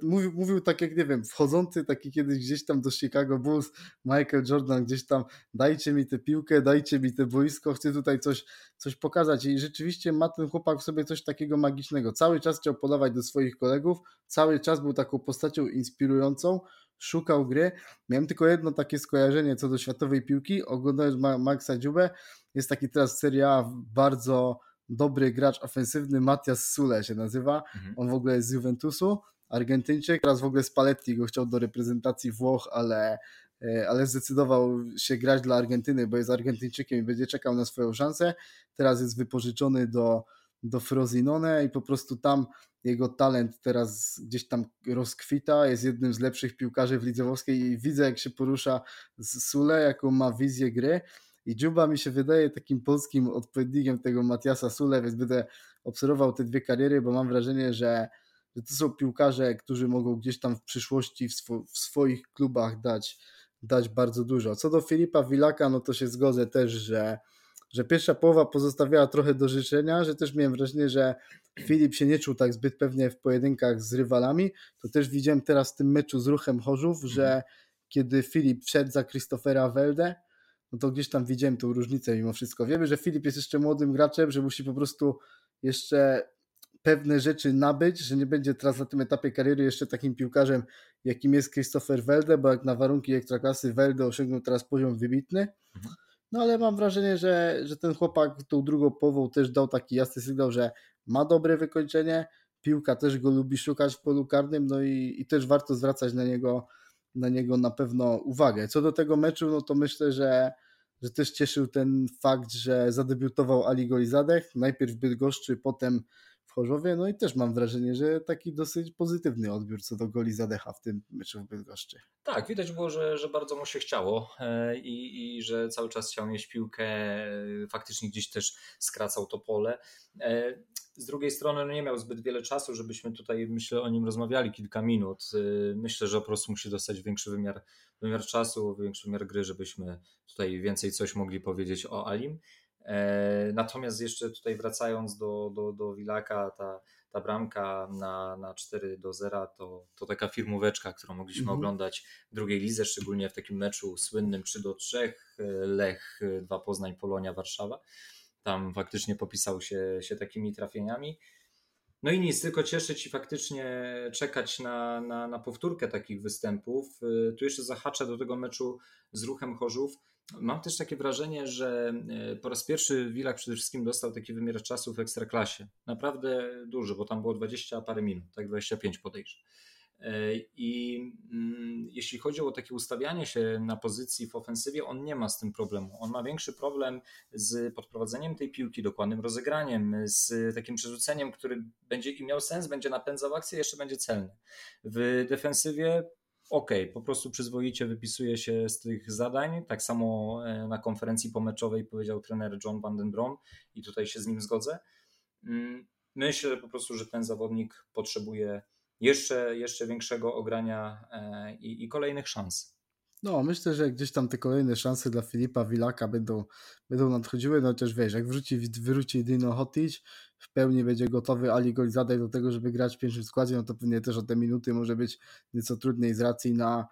mówił, 0.02 0.32
mówił 0.32 0.60
tak 0.60 0.80
jak, 0.80 0.96
nie 0.96 1.04
wiem, 1.04 1.24
wchodzący 1.24 1.84
taki 1.84 2.10
kiedyś 2.10 2.38
gdzieś 2.38 2.64
tam 2.64 2.80
do 2.80 2.90
Chicago 2.90 3.38
Bulls, 3.38 3.72
Michael 4.04 4.44
Jordan 4.48 4.84
gdzieś 4.84 5.06
tam, 5.06 5.24
dajcie 5.54 5.92
mi 5.92 6.06
tę 6.06 6.18
piłkę, 6.18 6.62
dajcie 6.62 7.00
mi 7.00 7.14
te 7.14 7.26
boisko, 7.26 7.74
chcę 7.74 7.92
tutaj 7.92 8.20
coś, 8.20 8.44
coś 8.76 8.96
pokazać 8.96 9.44
i 9.44 9.58
rzeczywiście 9.58 10.12
ma 10.12 10.28
ten 10.28 10.48
chłopak 10.48 10.78
w 10.78 10.82
sobie 10.82 11.04
coś 11.04 11.24
takiego 11.24 11.56
magicznego. 11.56 12.12
Cały 12.12 12.40
czas 12.40 12.58
chciał 12.60 12.74
podawać 12.74 13.12
do 13.12 13.22
swoich 13.22 13.56
kolegów, 13.56 13.98
cały 14.26 14.60
czas 14.60 14.80
był 14.80 14.92
taką 14.92 15.18
postacią 15.18 15.66
inspirującą, 15.66 16.60
szukał 16.98 17.46
gry. 17.46 17.72
Miałem 18.08 18.26
tylko 18.26 18.46
jedno 18.46 18.72
takie 18.72 18.98
skojarzenie 18.98 19.56
co 19.56 19.68
do 19.68 19.78
światowej 19.78 20.22
piłki, 20.22 20.64
oglądając 20.64 21.16
Maxa 21.38 21.78
Dziubę, 21.78 22.10
jest 22.54 22.68
taki 22.68 22.88
teraz 22.88 23.18
Serie 23.18 23.48
A 23.48 23.70
bardzo 23.94 24.60
dobry 24.88 25.32
gracz 25.32 25.62
ofensywny, 25.62 26.20
Matias 26.20 26.72
Sule 26.72 27.04
się 27.04 27.14
nazywa, 27.14 27.62
mhm. 27.74 27.94
on 27.96 28.10
w 28.10 28.14
ogóle 28.14 28.36
jest 28.36 28.48
z 28.48 28.52
Juventusu, 28.52 29.18
Argentyńczyk, 29.48 30.22
teraz 30.22 30.40
w 30.40 30.44
ogóle 30.44 30.62
Spalletti 30.62 31.16
go 31.16 31.26
chciał 31.26 31.46
do 31.46 31.58
reprezentacji 31.58 32.32
Włoch, 32.32 32.68
ale, 32.72 33.18
e, 33.62 33.88
ale 33.88 34.06
zdecydował 34.06 34.78
się 34.98 35.16
grać 35.16 35.42
dla 35.42 35.56
Argentyny, 35.56 36.06
bo 36.06 36.16
jest 36.16 36.30
Argentyńczykiem 36.30 36.98
i 36.98 37.02
będzie 37.02 37.26
czekał 37.26 37.54
na 37.54 37.64
swoją 37.64 37.92
szansę. 37.92 38.34
Teraz 38.76 39.00
jest 39.00 39.16
wypożyczony 39.16 39.86
do, 39.86 40.24
do 40.62 40.80
Frosinone 40.80 41.64
i 41.64 41.70
po 41.70 41.82
prostu 41.82 42.16
tam 42.16 42.46
jego 42.84 43.08
talent 43.08 43.60
teraz 43.60 44.20
gdzieś 44.20 44.48
tam 44.48 44.64
rozkwita, 44.86 45.66
jest 45.66 45.84
jednym 45.84 46.14
z 46.14 46.20
lepszych 46.20 46.56
piłkarzy 46.56 46.98
w 46.98 47.04
lidze 47.04 47.24
włoskiej 47.24 47.60
i 47.60 47.78
widzę 47.78 48.04
jak 48.04 48.18
się 48.18 48.30
porusza 48.30 48.80
z 49.18 49.44
Sule, 49.44 49.82
jaką 49.82 50.10
ma 50.10 50.32
wizję 50.32 50.72
gry. 50.72 51.00
I 51.46 51.56
Dżuba 51.56 51.86
mi 51.86 51.98
się 51.98 52.10
wydaje 52.10 52.50
takim 52.50 52.80
polskim 52.80 53.28
odpowiednikiem 53.28 53.98
tego 53.98 54.22
Matiasa 54.22 54.70
Sule, 54.70 55.02
więc 55.02 55.14
będę 55.14 55.44
obserwował 55.84 56.32
te 56.32 56.44
dwie 56.44 56.60
kariery, 56.60 57.02
bo 57.02 57.12
mam 57.12 57.28
wrażenie, 57.28 57.74
że 57.74 58.08
że 58.56 58.62
to 58.62 58.74
są 58.74 58.90
piłkarze, 58.90 59.54
którzy 59.54 59.88
mogą 59.88 60.16
gdzieś 60.16 60.40
tam 60.40 60.56
w 60.56 60.62
przyszłości 60.62 61.28
w, 61.28 61.34
swo 61.34 61.64
w 61.68 61.78
swoich 61.78 62.22
klubach 62.34 62.80
dać, 62.80 63.18
dać 63.62 63.88
bardzo 63.88 64.24
dużo. 64.24 64.56
Co 64.56 64.70
do 64.70 64.80
Filipa 64.80 65.24
Wilaka, 65.24 65.68
no 65.68 65.80
to 65.80 65.92
się 65.92 66.08
zgodzę 66.08 66.46
też, 66.46 66.72
że, 66.72 67.18
że 67.70 67.84
pierwsza 67.84 68.14
połowa 68.14 68.46
pozostawiała 68.46 69.06
trochę 69.06 69.34
do 69.34 69.48
życzenia, 69.48 70.04
że 70.04 70.14
też 70.14 70.34
miałem 70.34 70.52
wrażenie, 70.52 70.88
że 70.88 71.14
Filip 71.60 71.94
się 71.94 72.06
nie 72.06 72.18
czuł 72.18 72.34
tak 72.34 72.54
zbyt 72.54 72.78
pewnie 72.78 73.10
w 73.10 73.18
pojedynkach 73.18 73.82
z 73.82 73.94
rywalami. 73.94 74.50
To 74.78 74.88
też 74.88 75.08
widziałem 75.08 75.40
teraz 75.40 75.72
w 75.72 75.76
tym 75.76 75.90
meczu 75.90 76.20
z 76.20 76.26
ruchem 76.26 76.60
Chorzów, 76.60 77.04
że 77.04 77.26
mhm. 77.26 77.42
kiedy 77.88 78.22
Filip 78.22 78.64
wszedł 78.64 78.90
za 78.90 79.04
Christophera 79.04 79.68
Welde, 79.68 80.14
no 80.72 80.78
to 80.78 80.90
gdzieś 80.90 81.08
tam 81.08 81.24
widziałem 81.24 81.56
tą 81.56 81.72
różnicę 81.72 82.16
mimo 82.16 82.32
wszystko. 82.32 82.66
Wiemy, 82.66 82.86
że 82.86 82.96
Filip 82.96 83.24
jest 83.24 83.36
jeszcze 83.36 83.58
młodym 83.58 83.92
graczem, 83.92 84.30
że 84.30 84.42
musi 84.42 84.64
po 84.64 84.74
prostu 84.74 85.18
jeszcze 85.62 86.28
pewne 86.86 87.20
rzeczy 87.20 87.52
nabyć, 87.52 87.98
że 87.98 88.16
nie 88.16 88.26
będzie 88.26 88.54
teraz 88.54 88.78
na 88.78 88.84
tym 88.84 89.00
etapie 89.00 89.32
kariery 89.32 89.64
jeszcze 89.64 89.86
takim 89.86 90.14
piłkarzem, 90.14 90.62
jakim 91.04 91.34
jest 91.34 91.52
Christopher 91.52 92.04
Welde, 92.04 92.38
bo 92.38 92.48
jak 92.48 92.64
na 92.64 92.74
warunki 92.74 93.14
ekstraklasy 93.14 93.74
Welde 93.74 94.06
osiągnął 94.06 94.40
teraz 94.40 94.64
poziom 94.64 94.98
wybitny. 94.98 95.40
Mhm. 95.76 95.94
No 96.32 96.42
ale 96.42 96.58
mam 96.58 96.76
wrażenie, 96.76 97.16
że, 97.16 97.60
że 97.64 97.76
ten 97.76 97.94
chłopak 97.94 98.42
tą 98.48 98.64
drugą 98.64 98.90
połową 98.90 99.30
też 99.30 99.50
dał 99.50 99.68
taki 99.68 99.94
jasny 99.94 100.22
sygnał, 100.22 100.52
że 100.52 100.70
ma 101.06 101.24
dobre 101.24 101.56
wykończenie, 101.56 102.26
piłka 102.60 102.96
też 102.96 103.18
go 103.18 103.30
lubi 103.30 103.58
szukać 103.58 103.94
w 103.94 104.00
polu 104.00 104.26
karnym, 104.26 104.66
no 104.66 104.82
i, 104.82 105.16
i 105.18 105.26
też 105.26 105.46
warto 105.46 105.74
zwracać 105.74 106.14
na 106.14 106.24
niego, 106.24 106.66
na 107.14 107.28
niego 107.28 107.56
na 107.56 107.70
pewno 107.70 108.16
uwagę. 108.16 108.68
Co 108.68 108.82
do 108.82 108.92
tego 108.92 109.16
meczu, 109.16 109.50
no 109.50 109.62
to 109.62 109.74
myślę, 109.74 110.12
że, 110.12 110.52
że 111.02 111.10
też 111.10 111.30
cieszył 111.30 111.66
ten 111.66 112.06
fakt, 112.20 112.52
że 112.52 112.92
zadebiutował 112.92 113.66
Ali 113.66 113.88
Golizadeh, 113.88 114.54
najpierw 114.54 114.92
w 114.92 114.96
Bydgoszczy, 114.96 115.56
potem 115.56 116.02
Chorzowie, 116.56 116.96
no 116.96 117.08
i 117.08 117.14
też 117.14 117.36
mam 117.36 117.54
wrażenie, 117.54 117.94
że 117.94 118.20
taki 118.20 118.52
dosyć 118.52 118.90
pozytywny 118.90 119.52
odbiór 119.52 119.82
co 119.82 119.96
do 119.96 120.08
goli 120.08 120.32
Zadecha 120.32 120.72
w 120.72 120.80
tym 120.80 121.02
meczu 121.10 121.40
w 121.40 121.48
Bydgoszczy. 121.48 122.00
Tak, 122.22 122.48
widać 122.48 122.72
było, 122.72 122.90
że, 122.90 123.18
że 123.18 123.28
bardzo 123.28 123.56
mu 123.56 123.66
się 123.66 123.78
chciało 123.78 124.30
e, 124.38 124.78
i, 124.78 125.36
i 125.36 125.42
że 125.42 125.68
cały 125.68 125.88
czas 125.88 126.10
chciał 126.10 126.26
mieć 126.26 126.46
piłkę, 126.46 126.84
e, 126.84 127.66
faktycznie 127.70 128.08
gdzieś 128.08 128.30
też 128.30 128.56
skracał 128.78 129.26
to 129.26 129.38
pole. 129.38 129.78
E, 130.20 130.58
z 130.94 131.06
drugiej 131.06 131.30
strony 131.30 131.66
no 131.66 131.72
nie 131.72 131.82
miał 131.82 131.98
zbyt 131.98 132.20
wiele 132.20 132.42
czasu, 132.42 132.74
żebyśmy 132.74 133.12
tutaj, 133.12 133.46
myślę, 133.46 133.80
o 133.80 133.88
nim 133.88 134.04
rozmawiali 134.04 134.52
kilka 134.52 134.82
minut. 134.82 135.24
Myślę, 135.74 136.08
że 136.08 136.20
po 136.20 136.26
prostu 136.26 136.52
musi 136.52 136.70
dostać 136.70 137.02
większy 137.02 137.30
wymiar, 137.30 137.64
wymiar 138.00 138.26
czasu, 138.26 138.76
większy 138.76 139.06
wymiar 139.06 139.26
gry, 139.26 139.44
żebyśmy 139.44 140.00
tutaj 140.26 140.60
więcej 140.60 140.92
coś 140.92 141.14
mogli 141.14 141.40
powiedzieć 141.40 141.86
o 141.86 142.06
Alim. 142.06 142.38
E, 142.86 143.52
natomiast 143.54 144.00
jeszcze 144.00 144.30
tutaj 144.30 144.56
wracając 144.56 145.18
do, 145.18 145.50
do, 145.54 145.72
do 145.72 145.94
Wilaka, 145.94 146.50
ta, 146.50 146.80
ta 147.10 147.20
bramka 147.20 147.88
na, 147.92 148.36
na 148.36 148.54
4 148.54 148.98
do 148.98 149.12
0 149.12 149.46
to, 149.58 149.86
to 149.94 150.06
taka 150.06 150.28
firmóweczka, 150.28 150.92
którą 150.92 151.14
mogliśmy 151.14 151.42
mhm. 151.42 151.58
oglądać 151.58 152.06
w 152.32 152.34
drugiej 152.34 152.60
lidze, 152.60 152.84
szczególnie 152.84 153.28
w 153.28 153.32
takim 153.32 153.56
meczu 153.56 153.96
słynnym 153.96 154.42
3 154.42 154.62
do 154.62 154.74
3, 154.74 155.14
Lech 155.66 156.20
2 156.42 156.58
Poznań, 156.58 156.96
Polonia, 156.96 157.32
Warszawa. 157.32 157.80
Tam 158.42 158.74
faktycznie 158.74 159.16
popisał 159.16 159.60
się, 159.60 159.98
się 160.00 160.16
takimi 160.16 160.52
trafieniami. 160.54 161.18
No 162.02 162.10
i 162.10 162.20
nic, 162.20 162.42
tylko 162.42 162.62
cieszyć 162.62 163.06
i 163.06 163.10
faktycznie 163.10 163.94
czekać 164.12 164.58
na, 164.58 165.00
na, 165.00 165.28
na 165.28 165.38
powtórkę 165.38 165.88
takich 165.88 166.22
występów. 166.22 166.86
E, 167.02 167.32
tu 167.32 167.44
jeszcze 167.44 167.62
zahaczę 167.62 168.06
do 168.06 168.18
tego 168.18 168.36
meczu 168.36 168.78
z 169.12 169.24
ruchem 169.24 169.56
Chorzów 169.56 169.94
Mam 170.34 170.60
też 170.60 170.76
takie 170.76 170.96
wrażenie, 170.96 171.46
że 171.46 171.92
e, 172.32 172.36
po 172.36 172.48
raz 172.48 172.64
pierwszy 172.64 173.10
Wilak 173.10 173.36
przede 173.36 173.54
wszystkim 173.56 173.84
dostał 173.84 174.12
taki 174.12 174.32
wymiar 174.32 174.62
czasu 174.62 174.94
w 174.94 175.00
ekstraklasie. 175.00 175.66
Naprawdę 175.86 176.50
duży, 176.66 176.94
bo 176.94 177.04
tam 177.04 177.22
było 177.22 177.34
20 177.34 177.80
parę 177.80 178.02
minut, 178.02 178.24
tak 178.34 178.48
25 178.48 178.98
podejrzeń. 178.98 179.40
E, 180.00 180.34
I 180.56 180.98
mm, 181.32 181.88
jeśli 181.90 182.18
chodzi 182.18 182.40
o 182.40 182.52
takie 182.52 182.74
ustawianie 182.74 183.26
się 183.26 183.58
na 183.60 183.76
pozycji 183.76 184.26
w 184.26 184.36
ofensywie, 184.36 184.84
on 184.84 185.04
nie 185.04 185.16
ma 185.16 185.28
z 185.28 185.38
tym 185.38 185.52
problemu. 185.52 185.96
On 186.00 186.10
ma 186.10 186.22
większy 186.22 186.52
problem 186.52 187.00
z 187.32 187.74
podprowadzeniem 187.74 188.34
tej 188.34 188.50
piłki, 188.50 188.82
dokładnym 188.82 189.20
rozegraniem, 189.20 189.96
z 190.04 190.54
takim 190.54 190.76
przerzuceniem, 190.76 191.32
który 191.32 191.64
będzie 191.88 192.10
i 192.10 192.24
miał 192.24 192.40
sens, 192.40 192.66
będzie 192.66 192.90
napędzał 192.90 193.34
akcję, 193.34 193.58
jeszcze 193.58 193.76
będzie 193.76 193.96
celny. 193.96 194.30
W 194.84 195.26
defensywie 195.28 196.04
ok, 196.50 196.70
po 196.94 197.02
prostu 197.02 197.30
przyzwoicie 197.30 197.86
wypisuje 197.86 198.38
się 198.38 198.68
z 198.68 198.80
tych 198.80 199.12
zadań. 199.12 199.64
Tak 199.64 199.82
samo 199.82 200.40
e, 200.46 200.68
na 200.68 200.78
konferencji 200.78 201.30
pomeczowej 201.30 201.84
powiedział 201.84 202.20
trener 202.20 202.58
John 202.64 202.80
Van 202.80 202.96
Den 202.96 203.10
Brom 203.10 203.36
i 203.74 203.82
tutaj 203.82 204.06
się 204.06 204.20
z 204.20 204.26
nim 204.26 204.40
zgodzę. 204.40 204.78
Mm, 205.44 205.86
myślę 206.14 206.56
po 206.56 206.68
prostu, 206.68 206.94
że 206.94 207.06
ten 207.06 207.24
zawodnik 207.24 207.86
potrzebuje 207.92 208.62
jeszcze, 209.00 209.56
jeszcze 209.56 209.86
większego 209.86 210.34
ogrania 210.34 211.04
e, 211.10 211.56
i, 211.56 211.84
i 211.84 211.88
kolejnych 211.88 212.28
szans. 212.28 212.76
No, 213.22 213.42
myślę, 213.42 213.74
że 213.74 213.90
gdzieś 213.90 214.12
tam 214.12 214.28
te 214.28 214.38
kolejne 214.38 214.76
szanse 214.76 215.10
dla 215.10 215.22
Filipa 215.22 215.64
Wilaka 215.64 216.08
będą, 216.08 216.44
będą 216.90 217.10
nadchodziły, 217.10 217.60
no 217.60 217.74
też 217.74 217.94
wiesz, 217.94 218.12
jak 218.12 218.26
wróci, 218.26 218.58
wróci 218.58 219.24
Dino 219.24 219.52
Hotic, 219.52 220.02
w 220.38 220.52
pełni 220.52 220.84
będzie 220.84 221.08
gotowy 221.08 221.52
Ali 221.52 221.74
Golizadeh 221.74 222.18
do 222.18 222.28
tego, 222.28 222.52
żeby 222.52 222.72
grać 222.72 222.96
w 222.96 222.98
pierwszym 222.98 223.24
składzie, 223.24 223.56
no 223.56 223.62
to 223.62 223.74
pewnie 223.74 224.00
też 224.00 224.16
o 224.16 224.22
te 224.22 224.36
minuty 224.36 224.74
może 224.74 224.96
być 224.96 225.18
nieco 225.54 225.76
trudniej 225.76 226.14
z 226.14 226.20
racji 226.20 226.54
na, 226.54 226.86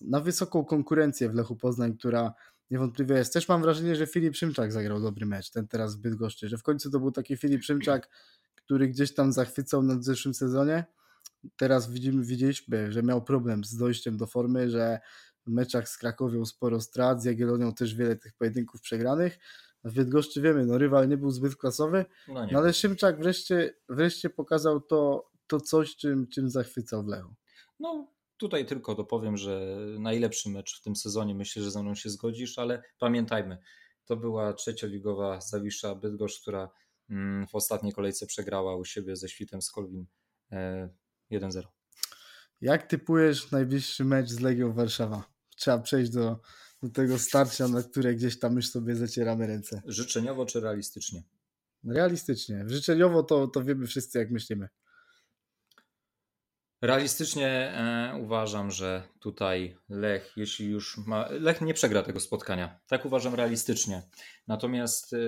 na 0.00 0.20
wysoką 0.20 0.64
konkurencję 0.64 1.28
w 1.28 1.34
Lechu 1.34 1.56
Poznań, 1.56 1.96
która 1.96 2.34
niewątpliwie 2.70 3.16
jest. 3.16 3.32
Też 3.32 3.48
mam 3.48 3.62
wrażenie, 3.62 3.96
że 3.96 4.06
Filip 4.06 4.36
Szymczak 4.36 4.72
zagrał 4.72 5.00
dobry 5.00 5.26
mecz, 5.26 5.50
ten 5.50 5.68
teraz 5.68 5.96
w 5.96 5.98
Bydgoszczy, 5.98 6.48
że 6.48 6.58
w 6.58 6.62
końcu 6.62 6.90
to 6.90 7.00
był 7.00 7.10
taki 7.12 7.36
Filip 7.36 7.64
Szymczak, 7.64 8.08
który 8.54 8.88
gdzieś 8.88 9.14
tam 9.14 9.32
zachwycał 9.32 9.82
na 9.82 10.02
zeszłym 10.02 10.34
sezonie. 10.34 10.84
Teraz 11.56 11.90
widzimy, 11.90 12.24
widzieliśmy, 12.24 12.92
że 12.92 13.02
miał 13.02 13.24
problem 13.24 13.64
z 13.64 13.76
dojściem 13.76 14.16
do 14.16 14.26
formy, 14.26 14.70
że 14.70 15.00
w 15.46 15.50
meczach 15.50 15.88
z 15.88 15.98
Krakowią 15.98 16.46
sporo 16.46 16.80
strat, 16.80 17.22
z 17.22 17.24
Jagiellonią 17.24 17.74
też 17.74 17.94
wiele 17.94 18.16
tych 18.16 18.32
pojedynków 18.34 18.80
przegranych. 18.80 19.38
W 19.84 19.94
Bydgoszczy 19.94 20.40
wiemy, 20.40 20.66
no 20.66 20.78
rywal 20.78 21.08
nie 21.08 21.16
był 21.16 21.30
zbyt 21.30 21.56
klasowy, 21.56 22.04
no, 22.28 22.46
no 22.52 22.58
ale 22.58 22.72
Szymczak 22.72 23.18
wreszcie, 23.18 23.74
wreszcie 23.88 24.30
pokazał 24.30 24.80
to, 24.80 25.30
to 25.46 25.60
coś, 25.60 25.96
czym, 25.96 26.26
czym 26.26 26.50
zachwycał 26.50 27.04
w 27.04 27.06
Lechu. 27.06 27.34
No 27.80 28.12
tutaj 28.36 28.66
tylko 28.66 28.94
dopowiem, 28.94 29.36
że 29.36 29.76
najlepszy 29.98 30.50
mecz 30.50 30.80
w 30.80 30.82
tym 30.82 30.96
sezonie, 30.96 31.34
myślę, 31.34 31.62
że 31.62 31.70
ze 31.70 31.82
mną 31.82 31.94
się 31.94 32.10
zgodzisz, 32.10 32.58
ale 32.58 32.82
pamiętajmy, 32.98 33.58
to 34.04 34.16
była 34.16 34.52
trzecioligowa 34.52 35.40
Zawisza 35.40 35.94
Bydgoszcz, 35.94 36.42
która 36.42 36.70
mm, 37.10 37.46
w 37.46 37.54
ostatniej 37.54 37.92
kolejce 37.92 38.26
przegrała 38.26 38.76
u 38.76 38.84
siebie 38.84 39.16
ze 39.16 39.28
Świtem 39.28 39.62
z 39.62 39.70
Kolwin 39.70 40.06
1-0. 41.32 41.58
E, 41.58 41.62
Jak 42.60 42.86
typujesz 42.86 43.50
najbliższy 43.50 44.04
mecz 44.04 44.28
z 44.28 44.40
Legią 44.40 44.72
Warszawa? 44.72 45.38
trzeba 45.58 45.78
przejść 45.78 46.10
do, 46.10 46.40
do 46.82 46.90
tego 46.90 47.18
starcia, 47.18 47.68
na 47.68 47.82
które 47.82 48.14
gdzieś 48.14 48.38
tam 48.38 48.56
już 48.56 48.70
sobie 48.70 48.96
zacieramy 48.96 49.46
ręce. 49.46 49.82
Życzeniowo 49.86 50.46
czy 50.46 50.60
realistycznie? 50.60 51.22
Realistycznie. 51.84 52.64
Życzeniowo 52.66 53.22
to, 53.22 53.48
to 53.48 53.64
wiemy 53.64 53.86
wszyscy, 53.86 54.18
jak 54.18 54.30
myślimy. 54.30 54.68
Realistycznie 56.82 57.48
e, 57.48 58.18
uważam, 58.22 58.70
że 58.70 59.02
tutaj 59.20 59.76
Lech, 59.88 60.32
jeśli 60.36 60.66
już 60.66 60.98
ma. 60.98 61.28
Lech 61.30 61.60
nie 61.60 61.74
przegra 61.74 62.02
tego 62.02 62.20
spotkania. 62.20 62.80
Tak 62.86 63.06
uważam 63.06 63.34
realistycznie. 63.34 64.02
Natomiast 64.46 65.12
e, 65.12 65.18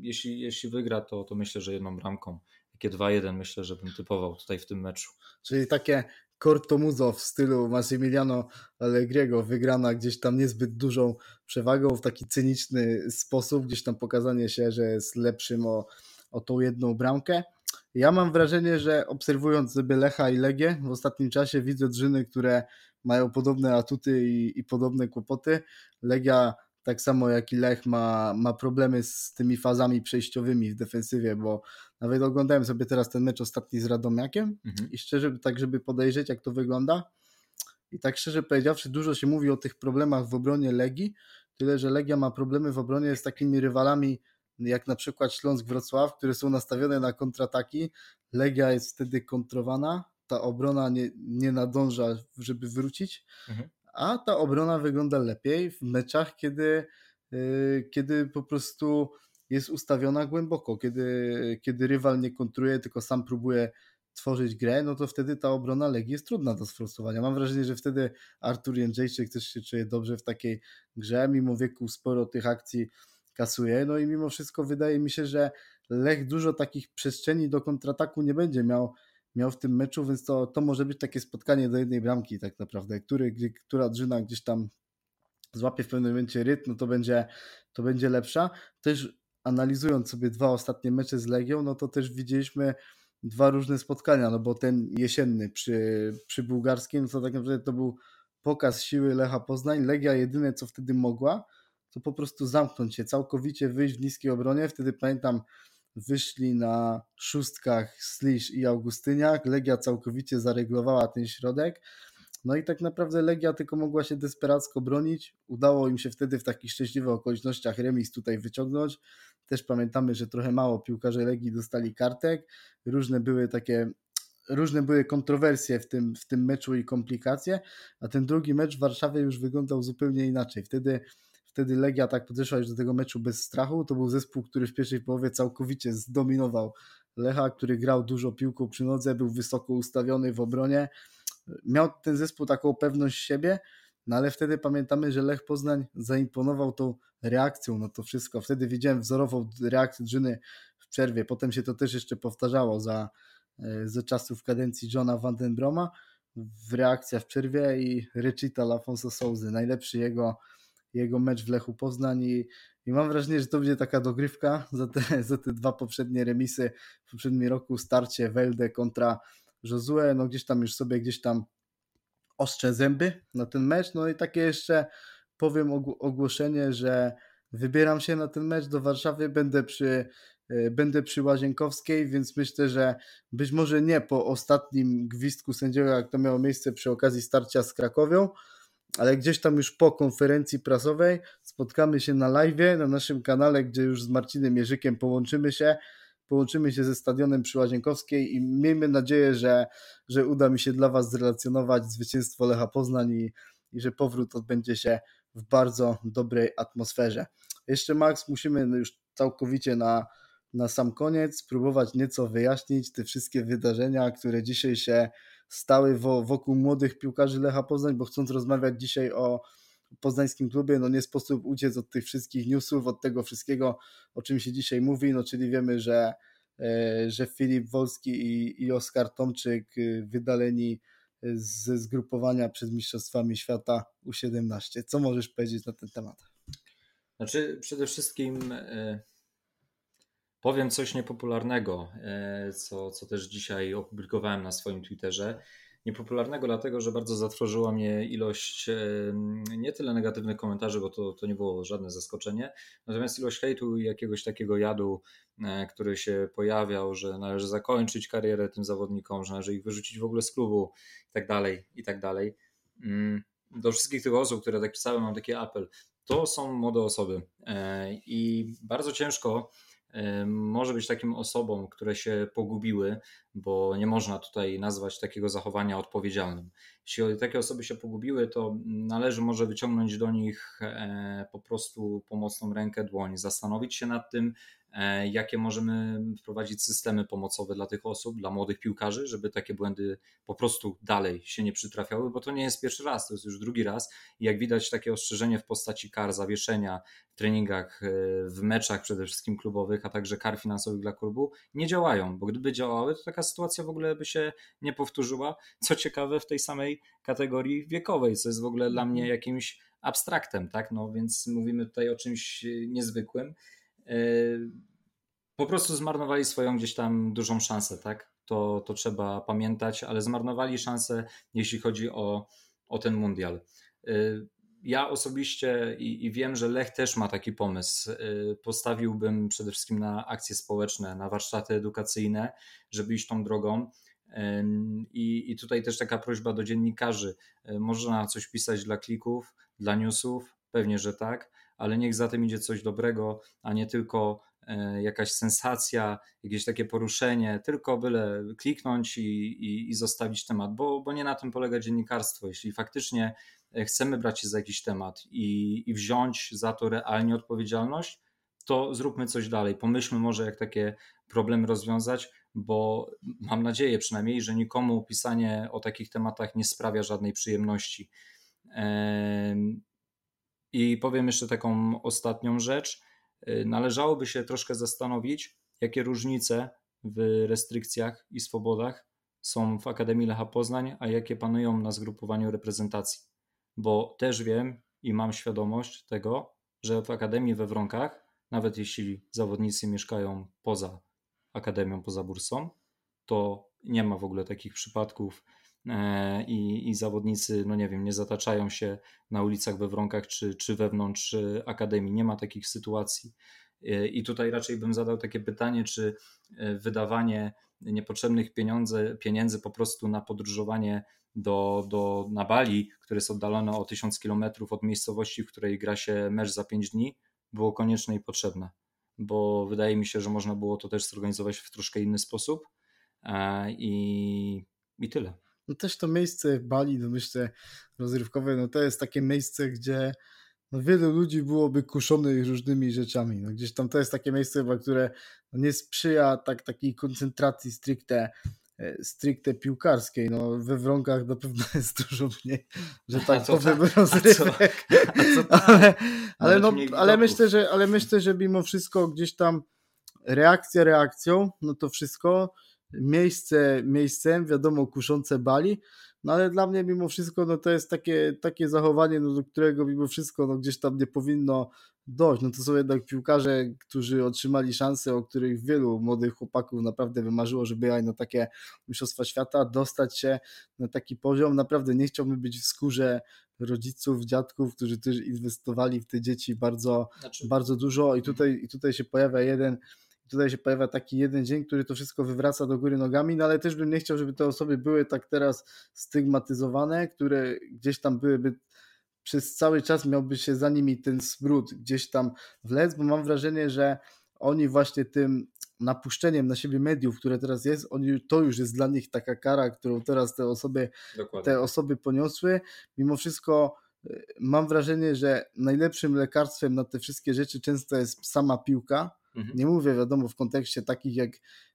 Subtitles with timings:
[0.00, 2.38] jeśli, jeśli wygra, to, to myślę, że jedną bramką.
[2.72, 5.10] Takie 2-1 myślę, że bym typował tutaj w tym meczu.
[5.42, 6.04] Czyli takie
[6.38, 11.14] Cortomuzo w stylu Massimiliano Allegriego, wygrana gdzieś tam niezbyt dużą
[11.46, 15.86] przewagą w taki cyniczny sposób, gdzieś tam pokazanie się, że jest lepszym o,
[16.30, 17.42] o tą jedną bramkę.
[17.94, 22.62] Ja mam wrażenie, że obserwując sobie Lecha i Legię w ostatnim czasie widzę drzyny, które
[23.04, 25.60] mają podobne atuty i, i podobne kłopoty.
[26.02, 31.36] Legia tak samo jak i Lech ma, ma problemy z tymi fazami przejściowymi w defensywie,
[31.36, 31.62] bo
[32.00, 34.90] nawet oglądałem sobie teraz ten mecz ostatni z Radomiakiem mhm.
[34.90, 37.04] i szczerze, tak żeby podejrzeć jak to wygląda
[37.92, 41.14] i tak szczerze powiedziawszy dużo się mówi o tych problemach w obronie Legii,
[41.56, 44.20] tyle że Legia ma problemy w obronie z takimi rywalami
[44.58, 47.90] jak na przykład Śląsk Wrocław, które są nastawione na kontrataki,
[48.32, 54.78] Legia jest wtedy kontrowana, ta obrona nie, nie nadąża, żeby wrócić, mhm a ta obrona
[54.78, 56.86] wygląda lepiej w meczach, kiedy,
[57.32, 59.10] y, kiedy po prostu
[59.50, 63.70] jest ustawiona głęboko, kiedy, kiedy rywal nie kontruje, tylko sam próbuje
[64.14, 67.20] tworzyć grę, no to wtedy ta obrona Legii jest trudna do sfrustowania.
[67.20, 70.60] Mam wrażenie, że wtedy Artur Jędrzejczyk też się czuje dobrze w takiej
[70.96, 72.90] grze, mimo wieku sporo tych akcji
[73.34, 75.50] kasuje, no i mimo wszystko wydaje mi się, że
[75.90, 78.94] Lech dużo takich przestrzeni do kontrataku nie będzie miał,
[79.34, 82.58] miał w tym meczu, więc to, to może być takie spotkanie do jednej bramki tak
[82.58, 84.68] naprawdę, który, gdzie, która drużyna gdzieś tam
[85.52, 87.26] złapie w pewnym momencie rytm, no to będzie,
[87.72, 88.50] to będzie lepsza.
[88.80, 92.74] Też analizując sobie dwa ostatnie mecze z Legią, no to też widzieliśmy
[93.22, 97.72] dwa różne spotkania, no bo ten jesienny przy, przy bułgarskim, no to tak naprawdę to
[97.72, 97.96] był
[98.42, 99.84] pokaz siły Lecha Poznań.
[99.84, 101.44] Legia jedyne, co wtedy mogła,
[101.90, 104.68] to po prostu zamknąć się, całkowicie wyjść w niskiej obronie.
[104.68, 105.40] Wtedy pamiętam,
[105.96, 109.46] wyszli na szóstkach Slisz i Augustyniak.
[109.46, 111.80] Legia całkowicie zareglowała ten środek.
[112.46, 115.34] No i tak naprawdę Legia tylko mogła się desperacko bronić.
[115.46, 118.98] Udało im się wtedy w takich szczęśliwych okolicznościach remis tutaj wyciągnąć.
[119.46, 122.48] Też pamiętamy, że trochę mało piłkarze Legii dostali kartek.
[122.86, 123.90] Różne były takie
[124.48, 127.60] różne były kontrowersje w tym, w tym meczu i komplikacje,
[128.00, 130.62] a ten drugi mecz w Warszawie już wyglądał zupełnie inaczej.
[130.64, 131.00] Wtedy
[131.46, 133.84] Wtedy Legia tak podeszła już do tego meczu bez strachu.
[133.84, 136.72] To był zespół, który w pierwszej połowie całkowicie zdominował
[137.16, 140.88] Lecha, który grał dużo piłką przy nodze, był wysoko ustawiony w obronie.
[141.64, 143.58] Miał ten zespół taką pewność siebie,
[144.06, 148.40] no ale wtedy pamiętamy, że Lech Poznań zaimponował tą reakcją no to wszystko.
[148.40, 150.38] Wtedy widziałem wzorową reakcję drużyny
[150.78, 151.24] w przerwie.
[151.24, 153.10] Potem się to też jeszcze powtarzało za,
[153.58, 155.90] e, za czasów kadencji Johna Vandenbroma
[156.36, 160.38] w reakcja w przerwie i recital Afonso Souzy, najlepszy jego
[160.94, 162.48] jego mecz w Lechu Poznań i,
[162.86, 166.70] i mam wrażenie, że to będzie taka dogrywka za te, za te dwa poprzednie remisy
[167.04, 169.20] w poprzednim roku, starcie Welde kontra
[169.70, 171.44] Josue, no gdzieś tam już sobie gdzieś tam
[172.38, 174.86] ostrze zęby na ten mecz, no i takie jeszcze
[175.36, 177.12] powiem ogłoszenie, że
[177.52, 180.08] wybieram się na ten mecz do Warszawy, będę przy
[180.48, 182.94] e, będę przy Łazienkowskiej, więc myślę, że
[183.32, 187.74] być może nie po ostatnim gwizdku sędziego, jak to miało miejsce przy okazji starcia z
[187.74, 188.28] Krakowią,
[188.98, 193.82] ale gdzieś tam już po konferencji prasowej spotkamy się na live, na naszym kanale, gdzie
[193.82, 195.76] już z Marcinem Jerzykiem połączymy się
[196.28, 199.66] połączymy się ze stadionem przy Łazienkowskiej i miejmy nadzieję, że,
[200.08, 203.32] że uda mi się dla Was zrelacjonować zwycięstwo Lecha Poznań i,
[203.72, 205.00] i że powrót odbędzie się
[205.34, 207.26] w bardzo dobrej atmosferze.
[207.68, 210.06] Jeszcze Max, musimy już całkowicie na,
[210.54, 215.08] na sam koniec spróbować nieco wyjaśnić te wszystkie wydarzenia, które dzisiaj się
[215.48, 219.40] stały wokół młodych piłkarzy Lecha Poznań, bo chcąc rozmawiać dzisiaj o
[220.00, 223.78] poznańskim klubie, no nie sposób uciec od tych wszystkich newsów, od tego wszystkiego,
[224.14, 226.14] o czym się dzisiaj mówi, no czyli wiemy, że,
[226.60, 230.80] e, że Filip Wolski i, i Oskar Tomczyk e, wydaleni
[231.34, 234.82] ze zgrupowania przed Mistrzostwami Świata U17.
[234.86, 236.16] Co możesz powiedzieć na ten temat?
[237.16, 239.00] Znaczy, przede wszystkim e,
[240.40, 241.88] powiem coś niepopularnego,
[242.54, 245.42] co, co też dzisiaj opublikowałem na swoim Twitterze
[245.86, 248.70] niepopularnego, dlatego że bardzo zatrwożyła mnie ilość
[249.56, 252.52] nie tyle negatywnych komentarzy, bo to, to nie było żadne zaskoczenie,
[252.86, 255.02] natomiast ilość hejtu i jakiegoś takiego jadu,
[255.44, 260.04] e, który się pojawiał, że należy zakończyć karierę tym zawodnikom, że należy ich wyrzucić w
[260.04, 260.72] ogóle z klubu
[261.10, 262.36] i tak dalej, i tak dalej.
[262.84, 263.22] Mm,
[263.56, 265.68] do wszystkich tych osób, które tak pisały, mam taki apel.
[266.04, 269.50] To są młode osoby e, i bardzo ciężko
[270.26, 272.96] może być takim osobom, które się pogubiły,
[273.36, 276.50] bo nie można tutaj nazwać takiego zachowania odpowiedzialnym.
[276.86, 282.54] Jeśli takie osoby się pogubiły, to należy może wyciągnąć do nich e, po prostu pomocną
[282.54, 284.34] rękę, dłoń, zastanowić się nad tym,
[284.76, 289.98] E, jakie możemy wprowadzić systemy pomocowe dla tych osób, dla młodych piłkarzy, żeby takie błędy
[290.26, 293.38] po prostu dalej się nie przytrafiały, bo to nie jest pierwszy raz, to jest już
[293.38, 293.92] drugi raz.
[294.20, 297.88] I jak widać, takie ostrzeżenie w postaci kar, zawieszenia w treningach, e,
[298.28, 302.52] w meczach przede wszystkim klubowych, a także kar finansowych dla klubu nie działają, bo gdyby
[302.52, 305.36] działały, to taka sytuacja w ogóle by się nie powtórzyła.
[305.60, 309.16] Co ciekawe, w tej samej kategorii wiekowej, co jest w ogóle dla mnie mhm.
[309.16, 310.72] jakimś abstraktem, tak?
[310.72, 313.34] No więc mówimy tutaj o czymś niezwykłym
[315.36, 318.10] po prostu zmarnowali swoją gdzieś tam dużą szansę, tak?
[318.24, 322.26] To, to trzeba pamiętać, ale zmarnowali szansę, jeśli chodzi o,
[322.68, 323.40] o ten mundial.
[324.64, 327.90] Y, ja osobiście i, i, wiem, że Lech też ma taki pomysł.
[327.90, 332.32] Y, postawiłbym przede wszystkim na akcje społeczne, na warsztaty edukacyjne,
[332.70, 333.70] żeby iść tą drogą.
[334.92, 337.16] I, I tutaj też taka prośba do dziennikarzy.
[337.50, 342.24] Y, można coś pisać dla klików, dla newsów, pewnie, że tak, ale niech za tym
[342.24, 348.98] idzie coś dobrego, a nie tylko e, jakaś sensacja, jakieś takie poruszenie, tylko byle kliknąć
[348.98, 349.02] i,
[349.44, 352.26] i, i, zostawić temat, bo, bo nie na tym polega dziennikarstwo.
[352.28, 353.14] Jeśli faktycznie
[353.66, 358.00] chcemy brać się za jakiś temat i, i wziąć za to realnie odpowiedzialność,
[358.46, 359.54] to zróbmy coś dalej.
[359.54, 360.76] Pomyślmy może, jak takie
[361.08, 367.12] problemy rozwiązać, bo mam nadzieję przynajmniej, że nikomu pisanie o takich tematach nie sprawia żadnej
[367.12, 367.90] przyjemności.
[370.52, 372.80] I powiem jeszcze taką ostatnią rzecz.
[373.28, 376.50] Y, należałoby się troszkę zastanowić, jakie różnice
[376.84, 378.86] w restrykcjach i swobodach
[379.22, 383.15] są w Akademii Lecha Poznań, a jakie panują na zgrupowaniu reprezentacji.
[383.56, 389.66] Bo też wiem i mam świadomość tego, że w Akademii we Wronkach, nawet jeśli zawodnicy
[389.66, 390.80] mieszkają poza
[391.32, 392.50] Akademią, poza bursą,
[393.06, 395.22] to nie ma w ogóle takich przypadków
[395.68, 398.78] E, i, i zawodnicy, no nie wiem, nie zataczają się
[399.10, 401.92] na ulicach we Wronkach czy, czy wewnątrz e, akademii.
[401.92, 403.14] Nie ma takich sytuacji.
[403.64, 405.96] E, I tutaj raczej bym zadał takie pytanie, czy
[406.54, 408.30] wydawanie niepotrzebnych
[409.00, 410.84] pieniędzy po prostu na podróżowanie
[411.16, 415.76] do, do, na Bali, które jest oddalone o 1000 km od miejscowości, w której gra
[415.76, 416.96] się mecz za 5 dni,
[417.32, 418.50] było konieczne i potrzebne.
[418.98, 422.42] Bo wydaje mi się, że można było to też zorganizować w troszkę inny sposób.
[423.48, 424.44] I,
[424.78, 425.14] i tyle.
[425.48, 427.30] No też to miejsce w Bali, no myślę,
[427.78, 429.92] rozrywkowe, no to jest takie miejsce, gdzie
[430.52, 433.16] no wielu ludzi byłoby kuszonych różnymi rzeczami.
[433.16, 434.90] No gdzieś tam to jest takie miejsce, chyba, które
[435.32, 438.10] no nie sprzyja tak, takiej koncentracji stricte e,
[438.82, 440.10] stricte piłkarskiej.
[440.10, 442.46] No, we wronkach na pewno jest dużo mniej,
[442.88, 444.66] że tak powiem, tak, rozrywek.
[445.30, 445.74] ale,
[446.18, 449.42] ale, no, ale, myślę, że, ale myślę, że mimo wszystko gdzieś tam
[450.06, 452.34] reakcja reakcją, no to wszystko.
[452.72, 455.60] Miejsce miejscem, wiadomo, kuszące bali,
[456.06, 459.66] no ale dla mnie mimo wszystko no to jest takie, takie zachowanie, no, do którego
[459.66, 461.50] mimo wszystko no, gdzieś tam nie powinno
[461.86, 462.22] dojść.
[462.22, 467.44] No to są jednak piłkarze, którzy otrzymali szansę, o których wielu młodych chłopaków naprawdę wymarzyło,
[467.44, 468.28] żeby jechać na takie
[468.68, 470.18] Mistrzostwa Świata, dostać się
[470.58, 471.36] na taki poziom.
[471.36, 473.00] Naprawdę nie chciałbym być w skórze
[473.40, 477.28] rodziców, dziadków, którzy też inwestowali w te dzieci bardzo, znaczy...
[477.28, 479.58] bardzo dużo i tutaj, i tutaj się pojawia jeden
[480.08, 483.38] tutaj się pojawia taki jeden dzień, który to wszystko wywraca do góry nogami, no ale
[483.38, 488.38] też bym nie chciał, żeby te osoby były tak teraz stygmatyzowane, które gdzieś tam byłyby
[489.02, 492.10] przez cały czas miałby się za nimi ten smród gdzieś tam
[492.44, 493.78] wlec, bo mam wrażenie, że
[494.20, 495.26] oni właśnie tym
[495.60, 499.50] napuszczeniem na siebie mediów, które teraz jest, oni, to już jest dla nich taka kara,
[499.50, 500.70] którą teraz te osoby,
[501.24, 502.40] te osoby poniosły.
[502.78, 508.38] Mimo wszystko y, mam wrażenie, że najlepszym lekarstwem na te wszystkie rzeczy często jest sama
[508.38, 508.90] piłka.
[509.16, 509.36] Mhm.
[509.36, 511.10] Nie mówię wiadomo w kontekście takich jak,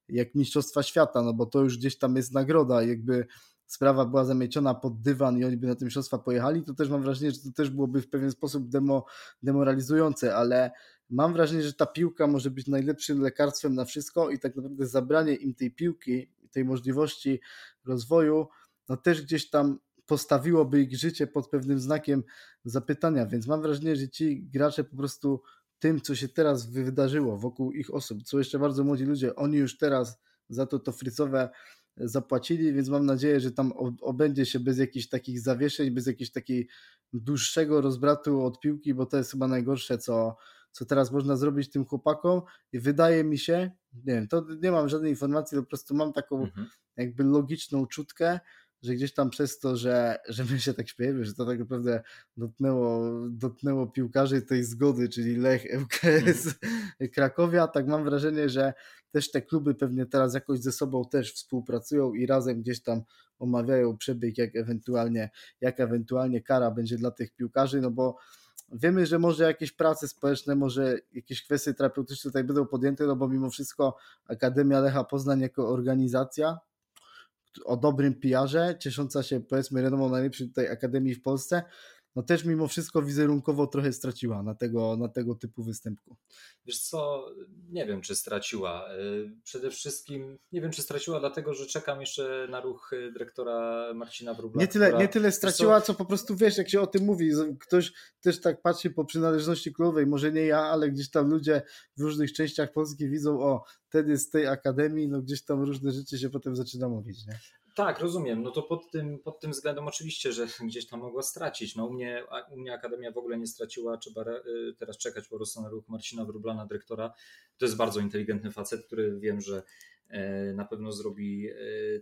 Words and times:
jak 0.09 0.35
Mistrzostwa 0.35 0.83
Świata, 0.83 1.21
no 1.21 1.33
bo 1.33 1.45
to 1.45 1.63
już 1.63 1.77
gdzieś 1.77 1.97
tam 1.97 2.15
jest 2.15 2.33
nagroda, 2.33 2.83
jakby 2.83 3.25
sprawa 3.65 4.05
była 4.05 4.25
zamieciona 4.25 4.73
pod 4.73 5.01
dywan 5.01 5.37
i 5.37 5.45
oni 5.45 5.57
by 5.57 5.67
na 5.67 5.75
tym 5.75 5.85
mistrzostwa 5.85 6.17
pojechali, 6.17 6.63
to 6.63 6.73
też 6.73 6.89
mam 6.89 7.01
wrażenie, 7.01 7.31
że 7.31 7.39
to 7.39 7.51
też 7.51 7.69
byłoby 7.69 8.01
w 8.01 8.09
pewien 8.09 8.31
sposób 8.31 8.69
demo, 8.69 9.05
demoralizujące, 9.43 10.35
ale 10.35 10.71
mam 11.09 11.33
wrażenie, 11.33 11.63
że 11.63 11.73
ta 11.73 11.85
piłka 11.85 12.27
może 12.27 12.51
być 12.51 12.67
najlepszym 12.67 13.21
lekarstwem 13.21 13.75
na 13.75 13.85
wszystko 13.85 14.29
i 14.29 14.39
tak 14.39 14.55
naprawdę 14.55 14.87
zabranie 14.87 15.35
im 15.35 15.53
tej 15.53 15.71
piłki, 15.71 16.31
tej 16.51 16.65
możliwości 16.65 17.39
rozwoju, 17.85 18.47
no 18.89 18.97
też 18.97 19.21
gdzieś 19.21 19.49
tam 19.49 19.79
postawiłoby 20.05 20.81
ich 20.81 20.97
życie 20.97 21.27
pod 21.27 21.49
pewnym 21.49 21.79
znakiem 21.79 22.23
zapytania, 22.65 23.25
więc 23.25 23.47
mam 23.47 23.61
wrażenie, 23.61 23.95
że 23.95 24.09
ci 24.09 24.43
gracze 24.43 24.83
po 24.83 24.97
prostu 24.97 25.41
tym, 25.81 26.01
co 26.01 26.15
się 26.15 26.29
teraz 26.29 26.65
wydarzyło 26.65 27.37
wokół 27.37 27.71
ich 27.71 27.93
osób, 27.93 28.23
co 28.23 28.37
jeszcze 28.37 28.59
bardzo 28.59 28.83
młodzi 28.83 29.05
ludzie, 29.05 29.35
oni 29.35 29.57
już 29.57 29.77
teraz 29.77 30.19
za 30.49 30.65
to 30.65 30.79
to 30.79 30.91
frycowe 30.91 31.49
zapłacili, 31.97 32.73
więc 32.73 32.89
mam 32.89 33.05
nadzieję, 33.05 33.39
że 33.39 33.51
tam 33.51 33.73
obędzie 34.01 34.45
się 34.45 34.59
bez 34.59 34.77
jakichś 34.77 35.07
takich 35.07 35.39
zawieszeń, 35.39 35.91
bez 35.91 36.07
jakiegoś 36.07 36.31
takiego 36.31 36.69
dłuższego 37.13 37.81
rozbratu 37.81 38.45
od 38.45 38.59
piłki, 38.59 38.93
bo 38.93 39.05
to 39.05 39.17
jest 39.17 39.31
chyba 39.31 39.47
najgorsze, 39.47 39.97
co, 39.97 40.37
co 40.71 40.85
teraz 40.85 41.11
można 41.11 41.35
zrobić 41.35 41.69
tym 41.69 41.85
chłopakom. 41.85 42.41
I 42.71 42.79
wydaje 42.79 43.23
mi 43.23 43.37
się, 43.37 43.71
nie 43.93 44.13
wiem, 44.13 44.27
to 44.27 44.45
nie 44.61 44.71
mam 44.71 44.89
żadnej 44.89 45.11
informacji, 45.11 45.57
po 45.57 45.63
prostu 45.63 45.95
mam 45.95 46.13
taką 46.13 46.43
mhm. 46.43 46.67
jakby 46.97 47.23
logiczną 47.23 47.87
czutkę, 47.87 48.39
że 48.81 48.93
gdzieś 48.93 49.13
tam 49.13 49.29
przez 49.29 49.59
to, 49.59 49.75
że, 49.75 50.17
że 50.29 50.45
my 50.45 50.59
się 50.59 50.73
tak 50.73 50.89
śmiejemy, 50.89 51.25
że 51.25 51.33
to 51.33 51.45
tak 51.45 51.59
naprawdę 51.59 52.01
dotknęło, 52.37 53.11
dotknęło 53.29 53.87
piłkarzy 53.87 54.41
tej 54.41 54.63
zgody, 54.63 55.09
czyli 55.09 55.35
Lech, 55.35 55.65
ŁKS, 55.81 56.47
mhm. 56.47 57.11
Krakowia, 57.13 57.67
tak 57.67 57.87
mam 57.87 58.03
wrażenie, 58.03 58.49
że 58.49 58.73
też 59.11 59.31
te 59.31 59.41
kluby 59.41 59.75
pewnie 59.75 60.05
teraz 60.05 60.33
jakoś 60.33 60.59
ze 60.59 60.71
sobą 60.71 61.05
też 61.05 61.33
współpracują 61.33 62.13
i 62.13 62.25
razem 62.25 62.61
gdzieś 62.61 62.81
tam 62.81 63.01
omawiają 63.39 63.97
przebieg, 63.97 64.37
jak 64.37 64.55
ewentualnie, 64.55 65.29
jak 65.61 65.79
ewentualnie 65.79 66.41
kara 66.41 66.71
będzie 66.71 66.97
dla 66.97 67.11
tych 67.11 67.35
piłkarzy, 67.35 67.81
no 67.81 67.91
bo 67.91 68.17
wiemy, 68.71 69.05
że 69.05 69.19
może 69.19 69.43
jakieś 69.43 69.71
prace 69.71 70.07
społeczne, 70.07 70.55
może 70.55 70.97
jakieś 71.13 71.43
kwestie 71.43 71.73
terapeutyczne 71.73 72.29
tutaj 72.29 72.43
będą 72.43 72.65
podjęte, 72.65 73.05
no 73.05 73.15
bo 73.15 73.27
mimo 73.27 73.49
wszystko 73.49 73.97
Akademia 74.27 74.79
Lecha 74.79 75.03
Poznań 75.03 75.39
jako 75.39 75.69
organizacja 75.69 76.59
o 77.65 77.77
dobrym 77.77 78.13
PR-ze, 78.13 78.75
ciesząca 78.79 79.23
się 79.23 79.39
powiedzmy 79.39 79.81
renomą 79.81 80.09
najlepszej 80.09 80.47
tutaj 80.47 80.67
akademii 80.67 81.15
w 81.15 81.21
Polsce, 81.21 81.63
no 82.15 82.23
też 82.23 82.45
mimo 82.45 82.67
wszystko 82.67 83.01
wizerunkowo 83.01 83.67
trochę 83.67 83.93
straciła 83.93 84.43
na 84.43 84.55
tego, 84.55 84.97
na 84.97 85.07
tego 85.07 85.35
typu 85.35 85.63
występku. 85.63 86.15
Wiesz 86.65 86.79
co, 86.79 87.25
nie 87.69 87.85
wiem 87.85 88.01
czy 88.01 88.15
straciła. 88.15 88.93
Y, 88.93 89.31
przede 89.43 89.71
wszystkim 89.71 90.37
nie 90.51 90.61
wiem 90.61 90.71
czy 90.71 90.81
straciła 90.81 91.19
dlatego, 91.19 91.53
że 91.53 91.65
czekam 91.65 92.01
jeszcze 92.01 92.47
na 92.49 92.61
ruch 92.61 92.93
y, 92.93 93.11
dyrektora 93.11 93.93
Marcina 93.93 94.33
Wróbla. 94.33 94.61
Nie 94.61 94.67
tyle, 94.67 94.87
która... 94.87 95.01
nie 95.01 95.07
tyle 95.07 95.31
straciła, 95.31 95.81
co... 95.81 95.87
co 95.87 95.93
po 95.93 96.05
prostu 96.05 96.35
wiesz, 96.35 96.57
jak 96.57 96.69
się 96.69 96.81
o 96.81 96.87
tym 96.87 97.05
mówi, 97.05 97.31
ktoś 97.59 97.93
też 98.21 98.41
tak 98.41 98.61
patrzy 98.61 98.89
po 98.89 99.05
przynależności 99.05 99.73
klubowej, 99.73 100.07
może 100.07 100.31
nie 100.31 100.45
ja, 100.45 100.59
ale 100.59 100.91
gdzieś 100.91 101.09
tam 101.09 101.29
ludzie 101.29 101.61
w 101.97 102.01
różnych 102.01 102.33
częściach 102.33 102.71
Polski 102.71 103.09
widzą, 103.09 103.41
o, 103.41 103.63
wtedy 103.89 104.17
z 104.17 104.29
tej 104.29 104.47
akademii, 104.47 105.07
no 105.07 105.21
gdzieś 105.21 105.43
tam 105.43 105.61
różne 105.61 105.91
rzeczy 105.91 106.17
się 106.17 106.29
potem 106.29 106.55
zaczyna 106.55 106.89
mówić, 106.89 107.27
nie? 107.27 107.39
Tak, 107.75 107.99
rozumiem. 107.99 108.43
No 108.43 108.51
to 108.51 108.63
pod 108.63 108.91
tym, 108.91 109.19
pod 109.19 109.39
tym 109.39 109.51
względem 109.51 109.87
oczywiście, 109.87 110.31
że 110.31 110.47
gdzieś 110.67 110.87
tam 110.87 110.99
mogła 110.99 111.21
stracić. 111.21 111.75
No 111.75 111.85
u 111.85 111.93
mnie, 111.93 112.23
u 112.51 112.57
mnie 112.57 112.73
Akademia 112.73 113.11
w 113.11 113.17
ogóle 113.17 113.37
nie 113.37 113.47
straciła, 113.47 113.97
trzeba 113.97 114.21
y, 114.21 114.75
teraz 114.79 114.97
czekać 114.97 115.27
po 115.27 115.35
prostu 115.35 115.61
na 115.61 115.69
ruch 115.69 115.87
Marcina 115.87 116.25
Wróblana, 116.25 116.65
dyrektora. 116.65 117.13
To 117.57 117.65
jest 117.65 117.77
bardzo 117.77 117.99
inteligentny 117.99 118.51
facet, 118.51 118.85
który 118.85 119.19
wiem, 119.19 119.41
że 119.41 119.63
e, 120.09 120.53
na 120.53 120.65
pewno 120.65 120.91
zrobi 120.91 121.49
e, 121.49 121.55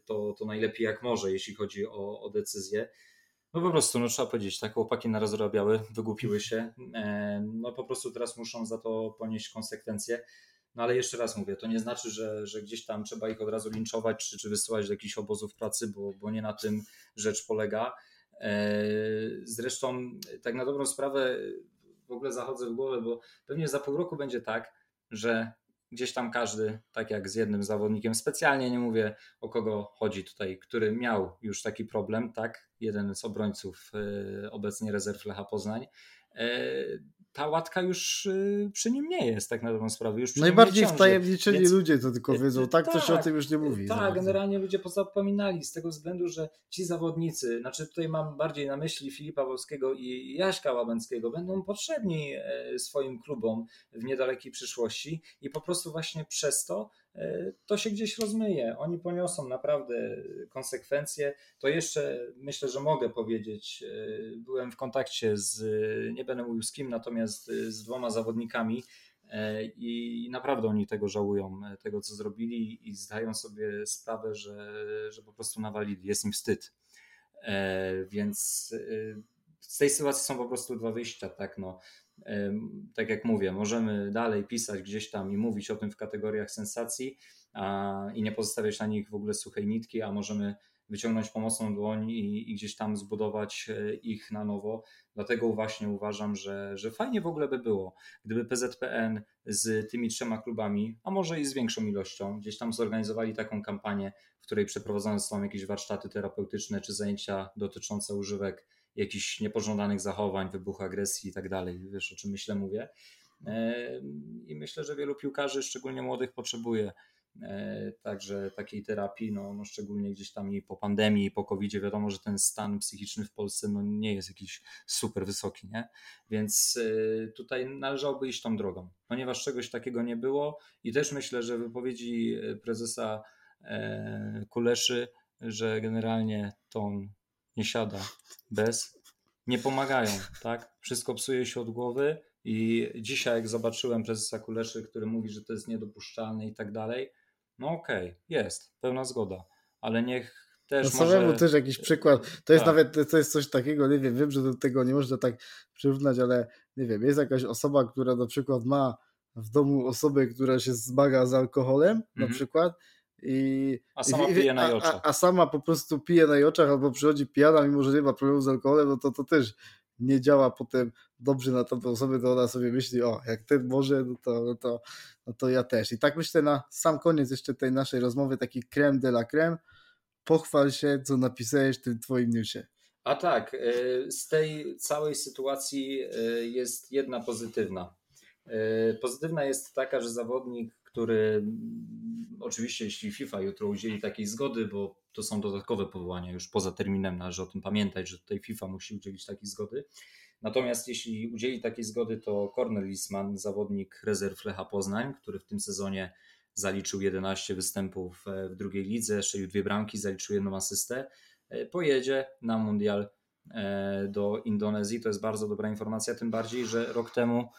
to, 0.06 0.36
to 0.40 0.46
najlepiej 0.46 0.86
jak 0.86 1.04
może, 1.04 1.32
jeśli 1.32 1.56
chodzi 1.56 1.88
o, 1.88 2.22
o 2.22 2.30
decyzję. 2.30 2.90
No 3.54 3.62
po 3.62 3.72
prostu, 3.72 4.00
no 4.00 4.08
trzeba 4.08 4.28
powiedzieć, 4.28 4.60
tak, 4.60 4.74
chłopaki 4.74 5.10
naraz 5.10 5.34
robiały, 5.34 5.80
wygłupiły 5.92 6.40
się, 6.40 6.74
e, 6.94 7.44
no 7.54 7.72
po 7.72 7.84
prostu 7.84 8.12
teraz 8.12 8.38
muszą 8.38 8.66
za 8.66 8.78
to 8.78 9.16
ponieść 9.20 9.50
konsekwencje. 9.50 10.22
No 10.80 10.84
ale 10.84 10.96
jeszcze 10.96 11.18
raz 11.18 11.38
mówię, 11.38 11.56
to 11.56 11.68
nie 11.68 11.80
znaczy, 11.80 12.10
że, 12.10 12.48
że 12.48 12.62
gdzieś 12.62 12.86
tam 12.86 13.04
trzeba 13.04 13.30
ich 13.30 13.42
od 13.42 13.50
razu 13.50 13.70
linczować 13.70 14.30
czy, 14.30 14.38
czy 14.38 14.50
wysyłać 14.50 14.88
do 14.88 14.94
jakichś 14.94 15.18
obozów 15.18 15.56
pracy, 15.56 15.88
bo, 15.88 16.14
bo 16.14 16.32
nie 16.32 16.42
na 16.42 16.54
tym 16.54 16.82
rzecz 17.16 17.48
polega. 17.48 17.94
E, 18.42 18.84
zresztą, 19.44 20.12
tak 20.42 20.56
na 20.56 20.66
dobrą 20.66 20.86
sprawę, 20.86 21.38
w 22.08 22.12
ogóle 22.12 22.32
zachodzę 22.32 22.70
w 22.70 22.74
głowę, 22.74 23.02
bo 23.02 23.20
pewnie 23.46 23.68
za 23.68 23.80
pół 23.80 23.98
roku 23.98 24.16
będzie 24.16 24.42
tak, 24.42 24.74
że 25.12 25.52
gdzieś 25.92 26.14
tam 26.14 26.32
każdy, 26.32 26.80
tak 26.92 27.12
jak 27.12 27.30
z 27.30 27.36
jednym 27.36 27.64
zawodnikiem, 27.64 28.16
specjalnie 28.16 28.72
nie 28.72 28.80
mówię 28.80 29.16
o 29.42 29.50
kogo 29.50 29.92
chodzi 29.96 30.24
tutaj, 30.24 30.60
który 30.60 30.92
miał 30.92 31.38
już 31.42 31.62
taki 31.62 31.86
problem, 31.86 32.34
tak, 32.34 32.70
jeden 32.80 33.16
z 33.16 33.26
obrońców 33.26 33.92
e, 34.44 34.52
obecnie 34.52 34.92
rezerw 34.92 35.26
Lecha 35.26 35.46
Poznań, 35.46 35.88
e, 36.36 36.50
ta 37.40 37.48
łatka 37.48 37.82
już 37.82 38.26
y, 38.26 38.72
przy 38.74 38.92
nim 38.92 39.08
nie 39.10 39.28
jest, 39.28 39.50
tak 39.50 39.64
na 39.64 39.72
dobrą 39.72 39.90
sprawę. 39.90 40.20
Już 40.22 40.36
Najbardziej 40.36 40.86
wtajemniczeni 40.88 41.60
Więc... 41.60 41.72
ludzie 41.72 42.00
to 42.00 42.12
tylko 42.12 42.34
wiedzą, 42.38 42.68
tak, 42.68 42.86
tak 42.86 42.94
to 42.94 43.00
się 43.00 43.14
o 43.14 43.18
tym 43.18 43.36
już 43.36 43.50
nie 43.50 43.58
mówi. 43.58 43.88
Tak, 43.88 44.14
generalnie 44.14 44.60
ludzie 44.60 44.80
pozapominali 44.80 45.64
z 45.64 45.72
tego 45.72 45.90
względu, 45.90 46.28
że 46.28 46.50
ci 46.70 46.86
zawodnicy, 46.86 47.62
znaczy 47.62 47.88
tutaj 47.88 48.10
mam 48.10 48.38
bardziej 48.38 48.68
na 48.68 48.78
myśli 48.78 49.12
Filipa 49.12 49.46
Wolskiego 49.46 49.94
i 49.94 50.36
Jaśka 50.38 50.74
Łabęckiego, 50.74 51.32
będą 51.32 51.64
potrzebni 51.64 52.34
e, 52.36 52.80
swoim 52.80 53.20
klubom 53.20 53.66
w 53.92 54.04
niedalekiej 54.04 54.52
przyszłości 54.52 55.22
i 55.42 55.50
po 55.50 55.62
prostu 55.62 55.92
właśnie 55.92 56.26
przez 56.26 56.66
to 56.66 56.90
to 57.66 57.78
się 57.78 57.90
gdzieś 57.90 58.18
rozmyje. 58.18 58.78
Oni 58.78 59.00
poniosą 59.00 59.48
naprawdę 59.48 60.24
konsekwencje. 60.50 61.34
To 61.60 61.68
jeszcze 61.68 62.20
myślę, 62.36 62.70
że 62.70 62.80
mogę 62.80 63.10
powiedzieć. 63.10 63.84
E, 63.84 64.38
byłem 64.38 64.72
w 64.72 64.76
kontakcie 64.76 65.38
z, 65.38 65.64
nie 66.14 66.26
będę 66.26 66.44
mówił 66.44 66.64
z 66.64 66.72
kim, 66.72 66.90
natomiast 66.90 67.46
z 67.48 67.84
dwoma 67.84 68.10
zawodnikami 68.10 68.84
e, 69.30 69.64
i 69.66 70.28
naprawdę 70.32 70.68
oni 70.68 70.88
tego 70.88 71.08
żałują, 71.08 71.62
tego 71.82 72.02
co 72.02 72.16
zrobili 72.16 72.90
i 72.90 72.96
zdają 72.96 73.34
sobie 73.34 73.86
sprawę, 73.86 74.36
że, 74.36 74.74
że 75.12 75.22
po 75.22 75.34
prostu 75.34 75.62
nawalili. 75.62 76.08
Jest 76.08 76.26
im 76.26 76.32
wstyd. 76.32 76.74
Więc 78.08 78.70
z 79.60 79.78
tej 79.78 79.90
sytuacji 79.90 80.24
są 80.24 80.38
po 80.38 80.48
prostu 80.48 80.76
dwa 80.76 80.92
wyjścia, 80.92 81.30
tak 81.30 81.58
no 81.58 81.80
tak 82.96 83.10
jak 83.10 83.26
mówię, 83.26 83.52
możemy 83.52 84.12
dalej 84.12 84.44
pisać 84.44 84.82
gdzieś 84.82 85.12
tam 85.12 85.32
i 85.32 85.38
mówić 85.38 85.72
o 85.72 85.76
tym 85.76 85.92
w 85.92 85.98
kategoriach 85.98 86.52
sensacji 86.52 87.18
a, 87.54 88.08
i 88.14 88.24
nie 88.24 88.32
pozostawiać 88.32 88.80
na 88.80 88.86
nich 88.86 89.10
w 89.10 89.16
ogóle 89.16 89.34
suchej 89.34 89.68
nitki, 89.68 90.02
a 90.02 90.12
możemy 90.12 90.56
wyciągnąć 90.90 91.30
pomocną 91.30 91.76
dłoń 91.76 92.10
i, 92.10 92.52
i, 92.52 92.56
gdzieś 92.56 92.76
tam 92.76 92.98
zbudować 92.98 93.70
e, 93.70 93.94
ich 93.94 94.32
na 94.32 94.46
nowo. 94.46 94.84
Dlatego 95.16 95.54
właśnie 95.54 95.90
uważam, 95.90 96.36
że, 96.36 96.78
że 96.78 96.92
fajnie 96.92 97.22
w 97.22 97.28
ogóle 97.28 97.48
by 97.48 97.60
było, 97.60 97.96
gdyby 98.26 98.46
PZPN 98.46 99.22
z 99.46 99.92
tymi 99.92 100.10
trzema 100.10 100.42
klubami, 100.42 101.00
a 101.04 101.12
może 101.12 101.40
i 101.40 101.46
z 101.46 101.54
większą 101.54 101.86
ilością, 101.86 102.40
gdzieś 102.40 102.58
tam 102.58 102.74
zorganizowali 102.74 103.34
taką 103.34 103.62
kampanię, 103.62 104.14
w 104.42 104.46
której 104.46 104.66
przeprowadzone 104.66 105.20
są 105.20 105.44
jakieś 105.44 105.66
warsztaty 105.66 106.10
terapeutyczne 106.10 106.82
czy 106.82 106.94
zajęcia 106.94 107.50
dotyczące 107.58 108.16
używek 108.16 108.66
jakichś 109.00 109.40
niepożądanych 109.40 110.00
zachowań, 110.00 110.52
wybuchu 110.52 110.84
agresji 110.84 111.30
i 111.30 111.34
tak 111.34 111.50
dalej. 111.50 111.80
Wiesz 111.92 112.14
o 112.14 112.16
czym 112.16 112.32
myślę, 112.32 112.56
mówię. 112.56 112.90
E, 113.46 114.02
I 114.48 114.56
myślę, 114.56 114.84
że 114.84 114.96
wielu 114.96 115.16
piłkarzy, 115.16 115.64
szczególnie 115.64 116.02
młodych, 116.02 116.34
potrzebuje 116.34 116.92
e, 117.42 117.92
także 118.02 118.52
takiej 118.52 118.84
terapii, 118.84 119.32
no, 119.32 119.54
no 119.54 119.66
szczególnie 119.66 120.12
gdzieś 120.12 120.32
tam 120.32 120.54
i 120.54 120.62
po 120.62 120.78
pandemii, 120.78 121.26
i 121.26 121.32
po 121.32 121.44
covid 121.44 121.74
wiadomo, 121.74 122.10
że 122.10 122.20
ten 122.20 122.40
stan 122.40 122.80
psychiczny 122.80 123.26
w 123.26 123.32
Polsce 123.32 123.68
no, 123.68 123.82
nie 123.82 124.16
jest 124.16 124.30
jakiś 124.30 124.62
super 124.88 125.26
wysoki, 125.26 125.68
nie? 125.68 125.88
Więc 126.30 126.80
e, 126.82 127.28
tutaj 127.28 127.70
należałoby 127.70 128.28
iść 128.28 128.42
tą 128.42 128.58
drogą, 128.58 128.90
ponieważ 129.08 129.44
czegoś 129.44 129.70
takiego 129.70 130.02
nie 130.02 130.16
było 130.16 130.60
i 130.84 130.94
też 130.94 131.12
myślę, 131.12 131.44
że 131.44 131.58
wypowiedzi 131.58 132.38
prezesa 132.64 133.24
Kuleszy, 134.50 135.08
że 135.42 135.82
generalnie 135.82 136.54
tą 136.70 137.10
nie 137.60 137.66
siada 137.66 138.00
bez, 138.52 139.00
nie 139.48 139.60
pomagają, 139.60 140.12
tak? 140.42 140.72
Wszystko 140.80 141.14
psuje 141.14 141.46
się 141.46 141.62
od 141.62 141.70
głowy 141.70 142.18
i 142.44 142.88
dzisiaj 142.96 143.36
jak 143.36 143.48
zobaczyłem 143.48 144.04
prezesa 144.04 144.40
Kuleszy, 144.40 144.84
który 144.84 145.06
mówi, 145.06 145.30
że 145.30 145.42
to 145.42 145.54
jest 145.54 145.68
niedopuszczalne 145.68 146.48
i 146.48 146.54
tak 146.54 146.72
dalej, 146.72 147.10
no 147.58 147.70
okej, 147.70 148.08
okay, 148.08 148.20
jest, 148.30 148.74
pełna 148.82 149.06
zgoda, 149.06 149.44
ale 149.82 150.04
niech 150.04 150.50
też 150.68 150.94
no 150.94 151.00
może... 151.00 151.34
też 151.34 151.54
jakiś 151.54 151.78
przykład, 151.78 152.42
to 152.44 152.54
jest 152.54 152.66
tak. 152.66 152.76
nawet, 152.76 153.10
to 153.12 153.18
jest 153.18 153.32
coś 153.32 153.50
takiego, 153.50 153.88
nie 153.88 154.00
wiem, 154.00 154.16
wiem, 154.16 154.32
że 154.32 154.42
do 154.42 154.54
tego 154.54 154.84
nie 154.84 154.94
można 154.94 155.18
tak 155.18 155.36
przyrównać, 155.74 156.20
ale 156.20 156.48
nie 156.78 156.86
wiem, 156.86 157.04
jest 157.04 157.20
jakaś 157.20 157.44
osoba, 157.44 157.88
która 157.88 158.16
na 158.16 158.26
przykład 158.26 158.66
ma 158.66 158.98
w 159.36 159.50
domu 159.50 159.88
osobę, 159.88 160.28
która 160.28 160.60
się 160.60 160.74
zmaga 160.74 161.26
z 161.26 161.34
alkoholem 161.34 161.92
mm 161.92 162.02
-hmm. 162.02 162.16
na 162.16 162.26
mhm. 162.26 162.34
przykład 162.34 162.74
i, 163.24 163.80
a 163.96 164.04
sama 164.04 164.28
pije 164.28 164.54
na 164.54 164.74
oczach. 164.76 164.96
A, 165.04 165.10
a, 165.10 165.14
sama 165.14 165.48
po 165.48 165.60
prostu 165.60 166.00
pije 166.00 166.28
na 166.28 166.48
oczach 166.48 166.70
albo 166.70 166.92
przychodzi 166.92 167.28
pijana, 167.28 167.62
mimo 167.62 167.84
że 167.84 167.92
nie 167.92 168.02
ma 168.02 168.14
problemu 168.14 168.42
z 168.42 168.48
alkoholem, 168.48 168.88
no 168.88 168.98
to 168.98 169.12
to 169.12 169.24
też 169.24 169.54
nie 170.00 170.22
działa 170.22 170.52
potem 170.52 170.92
dobrze 171.20 171.52
na 171.52 171.64
tamtą 171.64 171.90
osobę, 171.90 172.20
to 172.20 172.32
ona 172.32 172.48
sobie 172.48 172.72
myśli, 172.72 173.02
o, 173.02 173.22
jak 173.28 173.44
ten 173.44 173.68
może, 173.68 174.04
no 174.04 174.16
to, 174.24 174.44
no 174.44 174.56
to, 174.56 174.82
no 175.28 175.34
to 175.34 175.50
ja 175.50 175.64
też. 175.64 175.92
I 175.92 176.00
tak 176.00 176.18
myślę 176.18 176.42
na 176.42 176.64
sam 176.70 177.00
koniec 177.00 177.32
jeszcze 177.32 177.54
tej 177.54 177.72
naszej 177.72 178.00
rozmowy, 178.00 178.38
taki 178.38 178.64
creme 178.64 179.00
de 179.00 179.08
la 179.08 179.24
creme, 179.24 179.58
pochwal 180.24 180.72
się, 180.72 181.02
co 181.06 181.18
napisałeś 181.18 181.78
w 181.78 181.82
tym 181.82 182.00
twoim 182.00 182.30
newsie. 182.30 182.64
A 183.04 183.16
tak, 183.16 183.54
y, 183.54 184.12
z 184.12 184.28
tej 184.28 184.78
całej 184.78 185.16
sytuacji 185.16 186.04
y, 186.04 186.48
jest 186.48 186.92
jedna 186.92 187.20
pozytywna. 187.20 187.94
Y, 188.48 188.98
pozytywna 189.02 189.44
jest 189.44 189.76
taka, 189.76 190.02
że 190.02 190.10
zawodnik, 190.10 190.79
który 190.92 191.36
mm, 191.36 192.38
oczywiście 192.40 192.86
jeśli 192.86 193.12
FIFA 193.12 193.42
jutro 193.42 193.68
udzieli 193.68 194.02
takiej 194.02 194.26
zgody, 194.26 194.68
bo 194.68 195.02
to 195.14 195.24
są 195.24 195.42
dodatkowe 195.42 195.86
powołania 195.86 196.32
już 196.32 196.48
poza 196.48 196.72
terminem, 196.72 197.18
należy 197.18 197.42
o 197.44 197.46
tym 197.46 197.62
pamiętać, 197.62 198.10
że 198.10 198.20
tutaj 198.20 198.40
FIFA 198.40 198.68
musi 198.68 198.96
udzielić 198.96 199.26
takiej 199.26 199.48
zgody. 199.48 199.86
Natomiast 200.42 200.88
jeśli 200.88 201.28
udzieli 201.28 201.62
takiej 201.62 201.84
zgody, 201.84 202.18
to 202.18 202.52
Cornel 202.56 202.86
Lisman, 202.86 203.38
zawodnik 203.38 204.02
rezerw 204.04 204.46
Lecha 204.46 204.66
Poznań, 204.66 205.14
który 205.22 205.40
w 205.40 205.46
tym 205.46 205.60
sezonie 205.60 206.14
zaliczył 206.54 207.02
11 207.02 207.56
występów 207.56 208.26
e, 208.28 208.50
w 208.50 208.56
drugiej 208.56 208.84
lidze, 208.84 209.24
strzelił 209.24 209.48
dwie 209.48 209.64
bramki, 209.64 209.98
zaliczył 209.98 210.36
jedną 210.36 210.56
asystę, 210.56 211.10
e, 211.50 211.66
pojedzie 211.66 212.28
na 212.42 212.58
mundial 212.58 213.10
e, 213.52 214.08
do 214.08 214.42
Indonezji. 214.46 215.02
To 215.02 215.10
jest 215.10 215.22
bardzo 215.22 215.48
dobra 215.48 215.70
informacja, 215.70 216.16
tym 216.16 216.32
bardziej, 216.32 216.66
że 216.66 216.94
rok 216.94 217.12
temu 217.12 217.50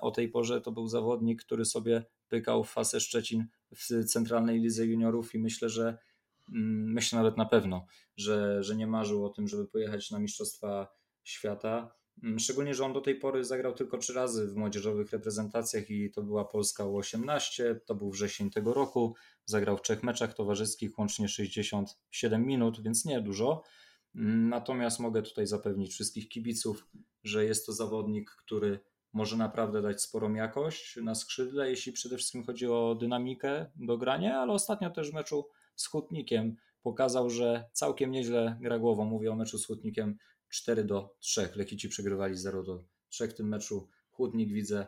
o 0.00 0.10
tej 0.10 0.28
porze 0.28 0.60
to 0.60 0.72
był 0.72 0.88
zawodnik, 0.88 1.42
który 1.42 1.64
sobie 1.64 2.04
pykał 2.28 2.64
w 2.64 2.70
Fasę 2.70 3.00
Szczecin 3.00 3.46
w 3.76 4.04
centralnej 4.04 4.60
lidze 4.60 4.86
juniorów 4.86 5.34
i 5.34 5.38
myślę, 5.38 5.68
że 5.68 5.98
mm, 6.54 6.92
myślę 6.92 7.18
nawet 7.18 7.36
na 7.36 7.46
pewno, 7.46 7.86
że, 8.16 8.62
że 8.62 8.76
nie 8.76 8.86
marzył 8.86 9.24
o 9.24 9.28
tym, 9.28 9.48
żeby 9.48 9.66
pojechać 9.66 10.10
na 10.10 10.18
Mistrzostwa 10.18 10.88
Świata. 11.24 11.94
Mm, 12.22 12.38
szczególnie, 12.38 12.74
że 12.74 12.84
on 12.84 12.92
do 12.92 13.00
tej 13.00 13.14
pory 13.14 13.44
zagrał 13.44 13.74
tylko 13.74 13.98
trzy 13.98 14.12
razy 14.12 14.48
w 14.48 14.56
młodzieżowych 14.56 15.10
reprezentacjach 15.10 15.90
i 15.90 16.10
to 16.10 16.22
była 16.22 16.44
Polska 16.44 16.84
U18, 16.84 17.76
to 17.86 17.94
był 17.94 18.10
wrzesień 18.10 18.50
tego 18.50 18.74
roku. 18.74 19.14
Zagrał 19.44 19.76
w 19.76 19.82
trzech 19.82 20.02
meczach 20.02 20.34
towarzyskich, 20.34 20.98
łącznie 20.98 21.28
67 21.28 22.46
minut, 22.46 22.82
więc 22.82 23.04
nie 23.04 23.20
dużo. 23.20 23.62
Mm, 24.14 24.48
natomiast 24.48 25.00
mogę 25.00 25.22
tutaj 25.22 25.46
zapewnić 25.46 25.92
wszystkich 25.92 26.28
kibiców, 26.28 26.86
że 27.24 27.44
jest 27.44 27.66
to 27.66 27.72
zawodnik, 27.72 28.30
który 28.30 28.80
może 29.16 29.36
naprawdę 29.36 29.82
dać 29.82 30.02
sporą 30.02 30.34
jakość 30.34 30.98
na 31.02 31.14
skrzydle, 31.14 31.70
jeśli 31.70 31.92
przede 31.92 32.16
wszystkim 32.16 32.44
chodzi 32.44 32.66
o 32.66 32.94
dynamikę 33.00 33.66
do 33.76 33.98
grania, 33.98 34.40
ale 34.40 34.52
ostatnio 34.52 34.90
też 34.90 35.10
w 35.10 35.14
meczu 35.14 35.48
z 35.76 35.86
Hutnikiem 35.86 36.56
pokazał, 36.82 37.30
że 37.30 37.64
całkiem 37.72 38.10
nieźle 38.10 38.58
gra 38.60 38.78
głową. 38.78 39.04
Mówię 39.04 39.32
o 39.32 39.36
meczu 39.36 39.58
z 39.58 39.66
Hutnikiem 39.66 40.18
4 40.48 40.84
do 40.84 41.16
3. 41.18 41.48
Lechici 41.54 41.88
przegrywali 41.88 42.36
0 42.36 42.62
do 42.62 42.84
3 43.08 43.28
w 43.28 43.34
tym 43.34 43.48
meczu. 43.48 43.88
Chłodnik 44.10 44.52
widzę 44.52 44.86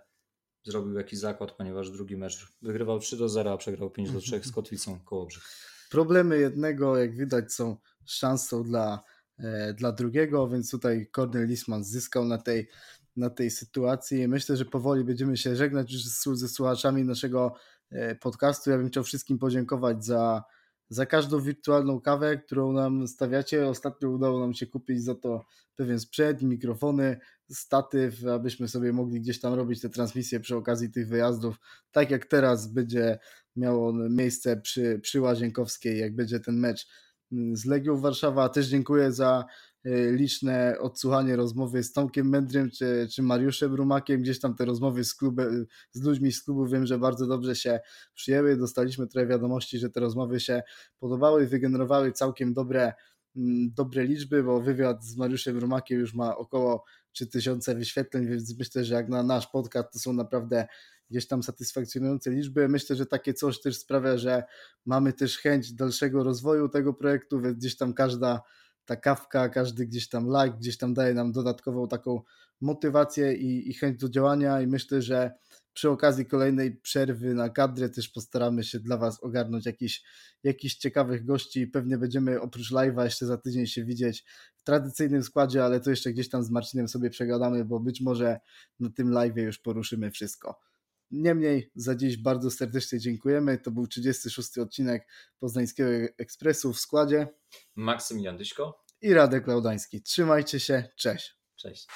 zrobił 0.64 0.94
jakiś 0.94 1.18
zakład, 1.18 1.52
ponieważ 1.52 1.90
drugi 1.90 2.16
mecz 2.16 2.46
wygrywał 2.62 2.98
3 2.98 3.16
do 3.16 3.28
0, 3.28 3.52
a 3.52 3.56
przegrał 3.56 3.90
5 3.90 4.10
do 4.10 4.20
3 4.20 4.40
z 4.44 4.52
Kotwicą 4.52 5.00
Kołobrzeg. 5.00 5.42
Problemy 5.90 6.38
jednego, 6.38 6.96
jak 6.96 7.16
widać, 7.16 7.52
są 7.52 7.76
szansą 8.06 8.62
dla, 8.62 9.04
e, 9.38 9.74
dla 9.74 9.92
drugiego, 9.92 10.48
więc 10.48 10.70
tutaj 10.70 11.10
Cornel 11.16 11.46
Lisman 11.46 11.84
zyskał 11.84 12.24
na 12.24 12.38
tej, 12.38 12.68
na 13.18 13.30
tej 13.30 13.50
sytuacji. 13.50 14.28
Myślę, 14.28 14.56
że 14.56 14.64
powoli 14.64 15.04
będziemy 15.04 15.36
się 15.36 15.56
żegnać 15.56 15.92
już 15.92 16.02
ze 16.38 16.48
słuchaczami 16.48 17.04
naszego 17.04 17.54
e, 17.90 18.14
podcastu. 18.14 18.70
Ja 18.70 18.78
bym 18.78 18.88
chciał 18.88 19.04
wszystkim 19.04 19.38
podziękować 19.38 20.04
za 20.04 20.44
za 20.90 21.06
każdą 21.06 21.40
wirtualną 21.40 22.00
kawę, 22.00 22.36
którą 22.36 22.72
nam 22.72 23.08
stawiacie. 23.08 23.68
Ostatnio 23.68 24.10
udało 24.10 24.40
nam 24.40 24.54
się 24.54 24.66
kupić 24.66 25.04
za 25.04 25.14
to 25.14 25.44
pewien 25.76 26.00
sprzęt, 26.00 26.42
mikrofony, 26.42 27.18
statyw, 27.50 28.26
abyśmy 28.26 28.68
sobie 28.68 28.92
mogli 28.92 29.20
gdzieś 29.20 29.40
tam 29.40 29.54
robić 29.54 29.80
te 29.80 29.88
transmisje 29.88 30.40
przy 30.40 30.56
okazji 30.56 30.90
tych 30.90 31.08
wyjazdów. 31.08 31.60
Tak 31.92 32.10
jak 32.10 32.26
teraz 32.26 32.66
będzie 32.66 33.18
miało 33.56 33.92
miejsce 33.92 34.56
przy, 34.56 35.00
przy 35.02 35.20
Łazienkowskiej, 35.20 35.98
jak 35.98 36.16
będzie 36.16 36.40
ten 36.40 36.56
mecz 36.56 36.88
z 37.52 37.64
Legią 37.64 37.96
Warszawa. 37.96 38.48
Też 38.48 38.66
dziękuję 38.66 39.12
za 39.12 39.44
liczne 40.12 40.76
odsłuchanie 40.80 41.36
rozmowy 41.36 41.82
z 41.82 41.92
Tomkiem 41.92 42.28
Mędrym 42.28 42.70
czy, 42.70 43.08
czy 43.12 43.22
Mariuszem 43.22 43.74
Rumakiem, 43.74 44.22
gdzieś 44.22 44.40
tam 44.40 44.54
te 44.54 44.64
rozmowy 44.64 45.04
z, 45.04 45.14
klubem, 45.14 45.66
z 45.92 46.02
ludźmi 46.02 46.32
z 46.32 46.42
klubu 46.42 46.66
wiem, 46.66 46.86
że 46.86 46.98
bardzo 46.98 47.26
dobrze 47.26 47.56
się 47.56 47.80
przyjęły. 48.14 48.56
Dostaliśmy 48.56 49.06
trochę 49.06 49.26
wiadomości, 49.26 49.78
że 49.78 49.90
te 49.90 50.00
rozmowy 50.00 50.40
się 50.40 50.62
podobały, 50.98 51.46
wygenerowały 51.46 52.12
całkiem 52.12 52.54
dobre, 52.54 52.92
mm, 53.36 53.72
dobre 53.74 54.04
liczby, 54.04 54.42
bo 54.42 54.60
wywiad 54.60 55.04
z 55.04 55.16
Mariuszem 55.16 55.58
Rumakiem 55.58 56.00
już 56.00 56.14
ma 56.14 56.36
około 56.36 56.84
3000 57.12 57.74
wyświetleń, 57.74 58.28
więc 58.28 58.58
myślę, 58.58 58.84
że 58.84 58.94
jak 58.94 59.08
na 59.08 59.22
nasz 59.22 59.46
podcast 59.46 59.92
to 59.92 59.98
są 59.98 60.12
naprawdę 60.12 60.66
gdzieś 61.10 61.26
tam 61.26 61.42
satysfakcjonujące 61.42 62.30
liczby. 62.30 62.68
Myślę, 62.68 62.96
że 62.96 63.06
takie 63.06 63.34
coś 63.34 63.60
też 63.60 63.78
sprawia, 63.78 64.18
że 64.18 64.42
mamy 64.86 65.12
też 65.12 65.38
chęć 65.38 65.72
dalszego 65.72 66.24
rozwoju 66.24 66.68
tego 66.68 66.94
projektu, 66.94 67.40
więc 67.40 67.58
gdzieś 67.58 67.76
tam 67.76 67.94
każda 67.94 68.42
ta 68.88 68.96
kawka, 68.96 69.48
każdy 69.48 69.86
gdzieś 69.86 70.08
tam 70.08 70.26
like, 70.26 70.58
gdzieś 70.58 70.78
tam 70.78 70.94
daje 70.94 71.14
nam 71.14 71.32
dodatkową 71.32 71.88
taką 71.88 72.22
motywację 72.60 73.34
i, 73.34 73.70
i 73.70 73.74
chęć 73.74 74.00
do 74.00 74.08
działania 74.08 74.60
i 74.60 74.66
myślę, 74.66 75.02
że 75.02 75.30
przy 75.74 75.90
okazji 75.90 76.26
kolejnej 76.26 76.76
przerwy 76.76 77.34
na 77.34 77.48
kadrę 77.48 77.88
też 77.88 78.08
postaramy 78.08 78.64
się 78.64 78.80
dla 78.80 78.96
Was 78.96 79.22
ogarnąć 79.22 79.66
jakiś, 79.66 80.02
jakiś 80.42 80.74
ciekawych 80.74 81.24
gości. 81.24 81.66
Pewnie 81.66 81.98
będziemy 81.98 82.40
oprócz 82.40 82.72
live'a 82.72 83.04
jeszcze 83.04 83.26
za 83.26 83.36
tydzień 83.36 83.66
się 83.66 83.84
widzieć 83.84 84.24
w 84.56 84.62
tradycyjnym 84.62 85.22
składzie, 85.22 85.64
ale 85.64 85.80
to 85.80 85.90
jeszcze 85.90 86.12
gdzieś 86.12 86.28
tam 86.28 86.42
z 86.42 86.50
Marcinem 86.50 86.88
sobie 86.88 87.10
przegadamy, 87.10 87.64
bo 87.64 87.80
być 87.80 88.00
może 88.00 88.40
na 88.80 88.90
tym 88.90 89.10
live'ie 89.10 89.42
już 89.42 89.58
poruszymy 89.58 90.10
wszystko. 90.10 90.60
Niemniej 91.10 91.70
za 91.74 91.94
dziś 91.94 92.16
bardzo 92.16 92.50
serdecznie 92.50 92.98
dziękujemy. 92.98 93.58
To 93.58 93.70
był 93.70 93.86
36 93.86 94.58
odcinek 94.58 95.08
Poznańskiego 95.38 95.90
Ekspresu 96.18 96.72
w 96.72 96.80
składzie. 96.80 97.26
Maksymilian 97.76 98.36
Dyśko 98.36 98.84
i 99.00 99.14
Radek 99.14 99.46
Laudański. 99.46 100.02
Trzymajcie 100.02 100.60
się, 100.60 100.84
cześć. 100.96 101.38
Cześć. 101.56 101.86